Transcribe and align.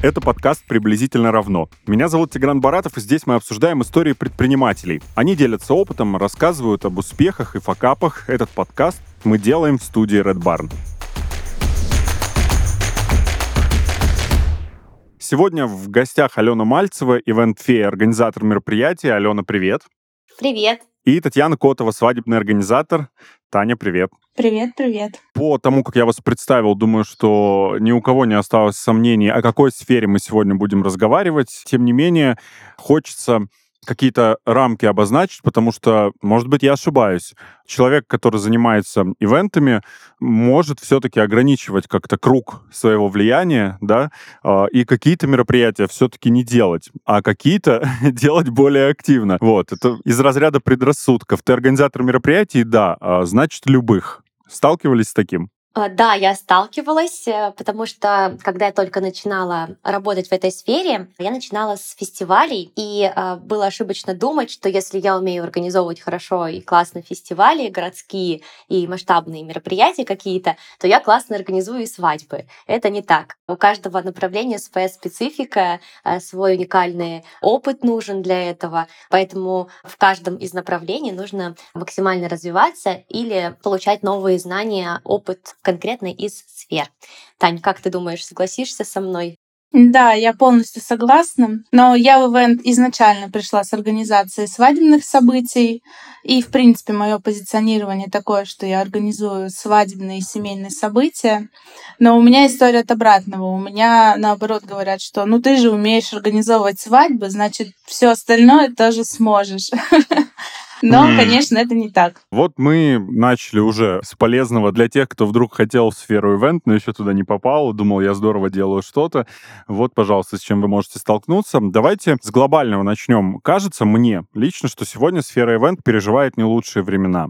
Это 0.00 0.20
подкаст 0.20 0.64
«Приблизительно 0.64 1.32
равно». 1.32 1.68
Меня 1.88 2.06
зовут 2.06 2.30
Тигран 2.30 2.60
Баратов, 2.60 2.96
и 2.96 3.00
здесь 3.00 3.26
мы 3.26 3.34
обсуждаем 3.34 3.82
истории 3.82 4.12
предпринимателей. 4.12 5.02
Они 5.16 5.34
делятся 5.34 5.74
опытом, 5.74 6.16
рассказывают 6.16 6.84
об 6.84 6.98
успехах 6.98 7.56
и 7.56 7.58
факапах. 7.58 8.30
Этот 8.30 8.48
подкаст 8.50 9.02
мы 9.24 9.38
делаем 9.38 9.76
в 9.76 9.82
студии 9.82 10.20
Red 10.20 10.38
Barn. 10.38 10.70
Сегодня 15.18 15.66
в 15.66 15.88
гостях 15.88 16.38
Алена 16.38 16.64
Мальцева, 16.64 17.18
ивент-фея, 17.18 17.88
организатор 17.88 18.44
мероприятия. 18.44 19.14
Алена, 19.14 19.42
привет. 19.42 19.82
Привет. 20.38 20.80
И 21.08 21.20
Татьяна 21.20 21.56
Котова, 21.56 21.90
свадебный 21.90 22.36
организатор. 22.36 23.08
Таня, 23.50 23.78
привет. 23.78 24.10
Привет, 24.36 24.72
привет. 24.76 25.12
По 25.32 25.56
тому, 25.56 25.82
как 25.82 25.96
я 25.96 26.04
вас 26.04 26.16
представил, 26.16 26.74
думаю, 26.74 27.04
что 27.04 27.78
ни 27.80 27.92
у 27.92 28.02
кого 28.02 28.26
не 28.26 28.34
осталось 28.34 28.76
сомнений, 28.76 29.30
о 29.30 29.40
какой 29.40 29.72
сфере 29.72 30.06
мы 30.06 30.18
сегодня 30.18 30.54
будем 30.54 30.82
разговаривать. 30.82 31.62
Тем 31.64 31.86
не 31.86 31.92
менее, 31.92 32.36
хочется 32.76 33.46
какие-то 33.88 34.36
рамки 34.44 34.84
обозначить, 34.84 35.40
потому 35.42 35.72
что, 35.72 36.12
может 36.20 36.46
быть, 36.46 36.62
я 36.62 36.74
ошибаюсь. 36.74 37.34
Человек, 37.66 38.06
который 38.06 38.38
занимается 38.38 39.04
ивентами, 39.18 39.80
может 40.20 40.78
все-таки 40.78 41.20
ограничивать 41.20 41.86
как-то 41.88 42.18
круг 42.18 42.62
своего 42.70 43.08
влияния, 43.08 43.78
да, 43.80 44.10
а, 44.42 44.66
и 44.66 44.84
какие-то 44.84 45.26
мероприятия 45.26 45.86
все-таки 45.86 46.28
не 46.28 46.44
делать, 46.44 46.90
а 47.06 47.22
какие-то 47.22 47.88
делать 48.02 48.50
более 48.50 48.90
активно. 48.90 49.38
Вот, 49.40 49.72
это 49.72 49.96
из 50.04 50.20
разряда 50.20 50.60
предрассудков. 50.60 51.42
Ты 51.42 51.54
организатор 51.54 52.02
мероприятий, 52.02 52.64
да, 52.64 52.94
а 53.00 53.24
значит, 53.24 53.62
любых. 53.64 54.22
Сталкивались 54.46 55.08
с 55.08 55.14
таким? 55.14 55.48
А, 55.74 55.88
да, 55.88 56.14
я 56.14 56.34
сталкивалась, 56.34 57.28
э, 57.28 57.52
потому 57.56 57.86
что 57.86 58.36
когда 58.42 58.66
я 58.66 58.72
только 58.72 59.00
начинала 59.00 59.76
работать 59.84 60.28
в 60.28 60.32
этой 60.32 60.50
сфере, 60.50 61.08
я 61.18 61.30
начинала 61.30 61.76
с 61.76 61.94
фестивалей, 61.94 62.72
и 62.74 63.04
а, 63.04 63.36
было 63.36 63.66
ошибочно 63.66 64.14
думать, 64.14 64.50
что 64.50 64.68
если 64.68 64.98
я 64.98 65.16
умею 65.16 65.44
организовывать 65.44 66.00
хорошо 66.00 66.48
и 66.48 66.60
классно 66.60 67.02
фестивали, 67.02 67.68
городские 67.68 68.42
и 68.68 68.86
масштабные 68.88 69.44
мероприятия 69.44 70.04
какие-то, 70.04 70.56
то 70.80 70.86
я 70.88 71.00
классно 71.00 71.36
организую 71.36 71.82
и 71.82 71.86
свадьбы. 71.86 72.46
Это 72.66 72.88
не 72.90 73.02
так. 73.02 73.36
У 73.46 73.56
каждого 73.56 74.00
направления 74.00 74.58
своя 74.58 74.88
специфика, 74.88 75.80
а, 76.02 76.18
свой 76.18 76.54
уникальный 76.56 77.24
опыт 77.42 77.84
нужен 77.84 78.22
для 78.22 78.50
этого, 78.50 78.88
поэтому 79.10 79.68
в 79.84 79.96
каждом 79.96 80.36
из 80.36 80.54
направлений 80.54 81.12
нужно 81.12 81.54
максимально 81.74 82.28
развиваться 82.28 83.04
или 83.08 83.56
получать 83.62 84.02
новые 84.02 84.38
знания, 84.38 85.00
опыт 85.04 85.54
конкретно 85.62 86.12
из 86.12 86.44
сфер. 86.46 86.88
Тань, 87.38 87.60
как 87.60 87.80
ты 87.80 87.90
думаешь, 87.90 88.24
согласишься 88.24 88.84
со 88.84 89.00
мной? 89.00 89.36
Да, 89.70 90.12
я 90.12 90.32
полностью 90.32 90.80
согласна. 90.80 91.62
Но 91.72 91.94
я 91.94 92.26
в 92.26 92.32
ивент 92.32 92.62
изначально 92.64 93.30
пришла 93.30 93.64
с 93.64 93.74
организацией 93.74 94.46
свадебных 94.46 95.04
событий. 95.04 95.82
И, 96.24 96.40
в 96.40 96.48
принципе, 96.48 96.94
мое 96.94 97.18
позиционирование 97.18 98.08
такое, 98.08 98.46
что 98.46 98.64
я 98.64 98.80
организую 98.80 99.50
свадебные 99.50 100.18
и 100.18 100.22
семейные 100.22 100.70
события. 100.70 101.48
Но 101.98 102.16
у 102.16 102.22
меня 102.22 102.46
история 102.46 102.80
от 102.80 102.90
обратного. 102.90 103.44
У 103.44 103.58
меня, 103.58 104.14
наоборот, 104.16 104.64
говорят, 104.64 105.02
что 105.02 105.26
ну 105.26 105.40
ты 105.40 105.58
же 105.58 105.70
умеешь 105.70 106.14
организовывать 106.14 106.80
свадьбы, 106.80 107.28
значит, 107.28 107.68
все 107.84 108.08
остальное 108.08 108.74
тоже 108.74 109.04
сможешь. 109.04 109.70
Но, 110.82 111.06
конечно, 111.16 111.58
это 111.58 111.74
не 111.74 111.90
так. 111.90 112.22
Вот 112.30 112.52
мы 112.56 112.98
начали 112.98 113.60
уже 113.60 114.00
с 114.04 114.14
полезного 114.14 114.72
для 114.72 114.88
тех, 114.88 115.08
кто 115.08 115.26
вдруг 115.26 115.54
хотел 115.54 115.90
в 115.90 115.94
сферу 115.94 116.38
ивент, 116.38 116.62
но 116.66 116.74
еще 116.74 116.92
туда 116.92 117.12
не 117.12 117.24
попал, 117.24 117.72
думал, 117.72 118.00
я 118.00 118.14
здорово 118.14 118.50
делаю 118.50 118.82
что-то. 118.82 119.26
Вот, 119.66 119.94
пожалуйста, 119.94 120.36
с 120.36 120.40
чем 120.40 120.60
вы 120.60 120.68
можете 120.68 120.98
столкнуться. 120.98 121.58
Давайте 121.60 122.16
с 122.20 122.30
глобального 122.30 122.82
начнем. 122.82 123.38
Кажется 123.40 123.84
мне 123.84 124.24
лично, 124.34 124.68
что 124.68 124.84
сегодня 124.84 125.22
сфера 125.22 125.56
ивент 125.56 125.82
переживает 125.82 126.36
не 126.36 126.44
лучшие 126.44 126.82
времена. 126.82 127.28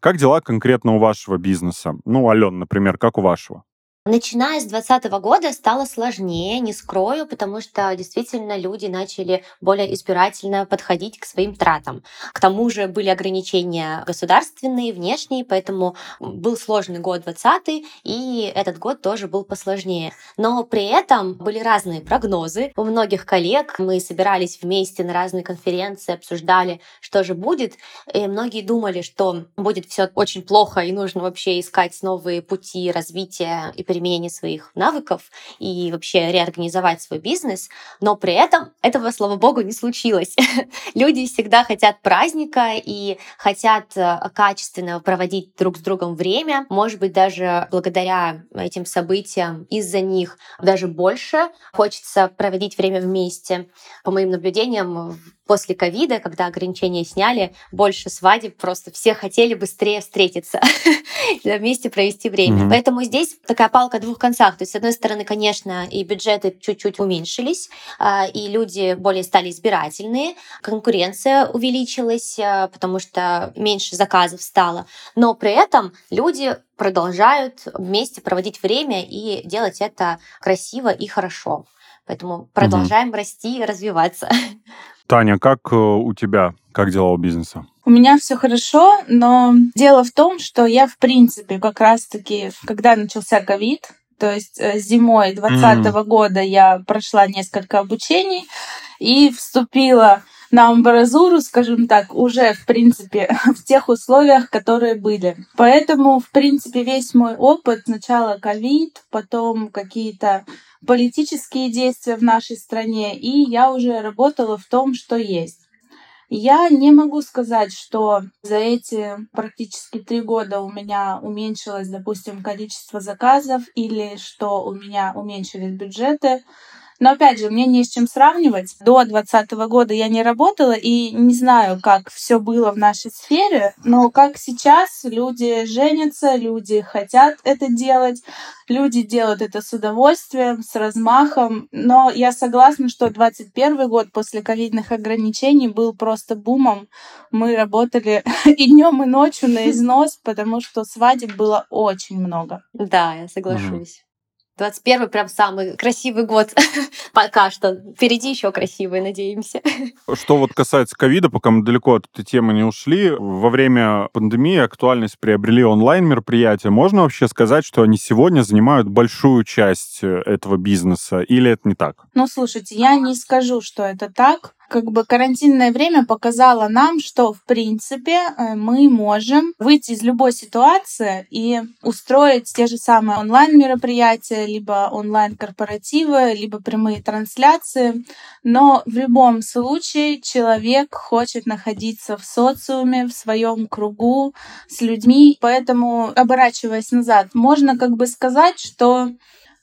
Как 0.00 0.16
дела 0.16 0.40
конкретно 0.40 0.94
у 0.94 0.98
вашего 0.98 1.36
бизнеса? 1.36 1.94
Ну, 2.04 2.28
Ален, 2.28 2.58
например, 2.58 2.98
как 2.98 3.18
у 3.18 3.20
вашего? 3.20 3.64
Начиная 4.10 4.58
с 4.58 4.64
2020 4.64 5.20
года 5.20 5.52
стало 5.52 5.84
сложнее, 5.84 6.60
не 6.60 6.72
скрою, 6.72 7.26
потому 7.26 7.60
что 7.60 7.94
действительно 7.94 8.56
люди 8.56 8.86
начали 8.86 9.44
более 9.60 9.92
избирательно 9.92 10.64
подходить 10.64 11.18
к 11.18 11.26
своим 11.26 11.54
тратам. 11.54 12.02
К 12.32 12.40
тому 12.40 12.70
же 12.70 12.88
были 12.88 13.10
ограничения 13.10 14.02
государственные, 14.06 14.94
внешние, 14.94 15.44
поэтому 15.44 15.94
был 16.20 16.56
сложный 16.56 17.00
год 17.00 17.24
2020, 17.24 17.84
и 18.04 18.50
этот 18.56 18.78
год 18.78 19.02
тоже 19.02 19.28
был 19.28 19.44
посложнее. 19.44 20.14
Но 20.38 20.64
при 20.64 20.86
этом 20.86 21.34
были 21.34 21.58
разные 21.58 22.00
прогнозы 22.00 22.72
у 22.76 22.84
многих 22.84 23.26
коллег. 23.26 23.78
Мы 23.78 24.00
собирались 24.00 24.60
вместе 24.62 25.04
на 25.04 25.12
разные 25.12 25.44
конференции, 25.44 26.14
обсуждали, 26.14 26.80
что 27.02 27.24
же 27.24 27.34
будет. 27.34 27.74
И 28.14 28.26
многие 28.26 28.62
думали, 28.62 29.02
что 29.02 29.44
будет 29.58 29.84
все 29.84 30.08
очень 30.14 30.40
плохо, 30.40 30.80
и 30.80 30.92
нужно 30.92 31.20
вообще 31.20 31.60
искать 31.60 31.94
новые 32.02 32.40
пути 32.40 32.90
развития 32.90 33.70
и 33.76 33.82
перемен 33.82 33.97
применение 33.98 34.30
своих 34.30 34.70
навыков 34.76 35.22
и 35.58 35.90
вообще 35.90 36.30
реорганизовать 36.30 37.02
свой 37.02 37.18
бизнес, 37.18 37.68
но 38.00 38.14
при 38.14 38.32
этом 38.32 38.70
этого, 38.80 39.10
слава 39.10 39.36
богу, 39.36 39.62
не 39.62 39.72
случилось. 39.72 40.36
Люди 40.94 41.26
всегда 41.26 41.64
хотят 41.64 42.00
праздника 42.00 42.74
и 42.76 43.18
хотят 43.38 43.96
э, 43.96 44.20
качественно 44.34 45.00
проводить 45.00 45.56
друг 45.56 45.78
с 45.78 45.80
другом 45.80 46.14
время, 46.14 46.64
может 46.68 47.00
быть, 47.00 47.12
даже 47.12 47.66
благодаря 47.72 48.42
этим 48.54 48.86
событиям 48.86 49.64
из-за 49.64 50.00
них 50.00 50.38
даже 50.62 50.86
больше 50.86 51.48
хочется 51.72 52.28
проводить 52.28 52.78
время 52.78 53.00
вместе. 53.00 53.68
По 54.04 54.12
моим 54.12 54.30
наблюдениям, 54.30 55.18
после 55.48 55.74
ковида, 55.74 56.20
когда 56.20 56.46
ограничения 56.46 57.04
сняли, 57.04 57.52
больше 57.72 58.10
свадеб, 58.10 58.56
просто 58.56 58.92
все 58.92 59.14
хотели 59.14 59.54
быстрее 59.54 60.00
встретиться, 60.00 60.60
вместе 61.44 61.90
провести 61.90 62.28
время. 62.28 62.64
Mm-hmm. 62.64 62.70
Поэтому 62.70 63.02
здесь 63.02 63.36
такая 63.46 63.68
палка 63.68 63.98
о 63.98 64.00
двух 64.00 64.18
концах. 64.18 64.56
То 64.56 64.62
есть, 64.62 64.72
с 64.72 64.76
одной 64.76 64.92
стороны, 64.92 65.24
конечно, 65.24 65.86
и 65.86 66.02
бюджеты 66.04 66.56
чуть-чуть 66.60 67.00
уменьшились, 67.00 67.70
а, 67.98 68.26
и 68.26 68.48
люди 68.48 68.94
более 68.94 69.22
стали 69.22 69.50
избирательные, 69.50 70.34
конкуренция 70.62 71.46
увеличилась, 71.46 72.38
а, 72.38 72.68
потому 72.68 72.98
что 72.98 73.52
меньше 73.56 73.96
заказов 73.96 74.42
стало. 74.42 74.86
Но 75.14 75.34
при 75.34 75.52
этом 75.52 75.92
люди 76.10 76.56
продолжают 76.76 77.62
вместе 77.74 78.20
проводить 78.20 78.62
время 78.62 79.04
и 79.04 79.46
делать 79.46 79.80
это 79.80 80.18
красиво 80.40 80.88
и 80.88 81.06
хорошо. 81.06 81.66
Поэтому 82.06 82.48
продолжаем 82.54 83.08
угу. 83.08 83.18
расти 83.18 83.58
и 83.58 83.64
развиваться. 83.64 84.28
Таня, 85.08 85.38
как 85.38 85.60
э, 85.72 85.74
у 85.74 86.12
тебя, 86.12 86.54
как 86.72 86.90
дела 86.90 87.10
у 87.10 87.16
бизнеса? 87.16 87.64
У 87.86 87.90
меня 87.90 88.18
все 88.18 88.36
хорошо, 88.36 89.00
но 89.08 89.54
дело 89.74 90.04
в 90.04 90.12
том, 90.12 90.38
что 90.38 90.66
я, 90.66 90.86
в 90.86 90.98
принципе, 90.98 91.58
как 91.58 91.80
раз-таки, 91.80 92.50
когда 92.66 92.94
начался 92.94 93.40
ковид, 93.40 93.88
то 94.18 94.30
есть 94.30 94.60
э, 94.60 94.78
зимой 94.78 95.32
2020 95.32 95.86
mm. 95.86 96.04
года 96.04 96.40
я 96.40 96.82
прошла 96.86 97.26
несколько 97.26 97.78
обучений 97.78 98.46
и 98.98 99.30
вступила 99.30 100.22
на 100.50 100.68
амбразуру, 100.68 101.40
скажем 101.40 101.86
так, 101.86 102.14
уже, 102.14 102.54
в 102.54 102.66
принципе, 102.66 103.28
в 103.56 103.64
тех 103.64 103.88
условиях, 103.88 104.50
которые 104.50 104.94
были. 104.94 105.36
Поэтому, 105.56 106.20
в 106.20 106.30
принципе, 106.30 106.82
весь 106.82 107.14
мой 107.14 107.36
опыт, 107.36 107.82
сначала 107.84 108.38
ковид, 108.38 109.02
потом 109.10 109.68
какие-то 109.68 110.44
политические 110.86 111.70
действия 111.70 112.16
в 112.16 112.22
нашей 112.22 112.56
стране, 112.56 113.18
и 113.18 113.50
я 113.50 113.72
уже 113.72 114.00
работала 114.00 114.56
в 114.56 114.64
том, 114.66 114.94
что 114.94 115.16
есть. 115.16 115.68
Я 116.30 116.68
не 116.68 116.92
могу 116.92 117.22
сказать, 117.22 117.72
что 117.72 118.20
за 118.42 118.56
эти 118.56 119.16
практически 119.32 119.98
три 119.98 120.20
года 120.20 120.60
у 120.60 120.70
меня 120.70 121.18
уменьшилось, 121.22 121.88
допустим, 121.88 122.42
количество 122.42 123.00
заказов 123.00 123.62
или 123.74 124.18
что 124.18 124.62
у 124.62 124.74
меня 124.74 125.12
уменьшились 125.14 125.72
бюджеты. 125.72 126.44
Но 127.00 127.12
опять 127.12 127.38
же, 127.38 127.50
мне 127.50 127.66
не 127.66 127.84
с 127.84 127.90
чем 127.90 128.08
сравнивать. 128.08 128.76
До 128.80 129.04
2020 129.04 129.52
года 129.68 129.94
я 129.94 130.08
не 130.08 130.22
работала 130.22 130.72
и 130.72 131.12
не 131.12 131.34
знаю, 131.34 131.80
как 131.80 132.10
все 132.10 132.40
было 132.40 132.72
в 132.72 132.78
нашей 132.78 133.10
сфере, 133.10 133.74
но 133.84 134.10
как 134.10 134.36
сейчас 134.36 135.04
люди 135.04 135.64
женятся, 135.64 136.34
люди 136.34 136.80
хотят 136.80 137.38
это 137.44 137.68
делать, 137.68 138.22
люди 138.68 139.02
делают 139.02 139.42
это 139.42 139.62
с 139.62 139.72
удовольствием, 139.72 140.62
с 140.62 140.74
размахом. 140.74 141.68
Но 141.70 142.10
я 142.10 142.32
согласна, 142.32 142.88
что 142.88 143.10
2021 143.10 143.88
год 143.88 144.12
после 144.12 144.42
ковидных 144.42 144.90
ограничений 144.90 145.68
был 145.68 145.94
просто 145.94 146.34
бумом. 146.34 146.88
Мы 147.30 147.54
работали 147.56 148.24
и 148.44 148.68
днем, 148.68 149.02
и 149.02 149.06
ночью 149.06 149.48
на 149.48 149.70
износ, 149.70 150.18
потому 150.24 150.60
что 150.60 150.84
свадеб 150.84 151.36
было 151.36 151.66
очень 151.70 152.18
много. 152.20 152.62
Да, 152.72 153.14
я 153.14 153.28
соглашусь. 153.28 154.04
21 154.58 155.08
прям 155.08 155.28
самый 155.28 155.76
красивый 155.76 156.24
год 156.24 156.52
пока 157.12 157.50
что. 157.50 157.76
Впереди 157.96 158.30
еще 158.30 158.52
красивый, 158.52 159.00
надеемся. 159.00 159.60
Что 160.14 160.36
вот 160.36 160.52
касается 160.52 160.96
ковида, 160.96 161.30
пока 161.30 161.50
мы 161.50 161.64
далеко 161.64 161.94
от 161.94 162.06
этой 162.12 162.24
темы 162.24 162.52
не 162.52 162.64
ушли, 162.64 163.10
во 163.10 163.50
время 163.50 164.08
пандемии 164.12 164.58
актуальность 164.58 165.18
приобрели 165.18 165.64
онлайн-мероприятия. 165.64 166.70
Можно 166.70 167.02
вообще 167.02 167.28
сказать, 167.28 167.64
что 167.64 167.82
они 167.82 167.96
сегодня 167.96 168.42
занимают 168.42 168.88
большую 168.88 169.44
часть 169.44 170.00
э, 170.02 170.22
этого 170.26 170.56
бизнеса? 170.56 171.20
Или 171.20 171.52
это 171.52 171.68
не 171.68 171.74
так? 171.74 172.04
Ну, 172.14 172.26
слушайте, 172.26 172.74
я 172.74 172.96
не 172.96 173.14
скажу, 173.14 173.60
что 173.60 173.84
это 173.84 174.12
так 174.12 174.54
как 174.68 174.84
бы 174.84 175.04
карантинное 175.04 175.72
время 175.72 176.04
показало 176.04 176.68
нам, 176.68 177.00
что, 177.00 177.32
в 177.32 177.42
принципе, 177.44 178.20
э, 178.36 178.54
мы 178.54 178.88
можем 178.88 179.54
выйти 179.58 179.92
из 179.92 180.02
любой 180.02 180.32
ситуации 180.32 181.26
и 181.30 181.60
устроить 181.82 182.52
те 182.52 182.66
же 182.66 182.76
самые 182.76 183.18
онлайн-мероприятия, 183.18 184.46
либо 184.46 184.88
онлайн-корпоративы, 184.92 186.34
либо 186.34 186.60
прямые 186.60 187.02
трансляции. 187.02 188.04
Но 188.42 188.82
в 188.84 188.94
любом 188.94 189.42
случае 189.42 190.20
человек 190.20 190.94
хочет 190.94 191.46
находиться 191.46 192.16
в 192.16 192.24
социуме, 192.24 193.06
в 193.06 193.12
своем 193.12 193.66
кругу 193.66 194.34
с 194.68 194.80
людьми. 194.82 195.38
Поэтому, 195.40 196.12
оборачиваясь 196.14 196.92
назад, 196.92 197.28
можно 197.34 197.78
как 197.78 197.96
бы 197.96 198.06
сказать, 198.06 198.60
что 198.60 199.10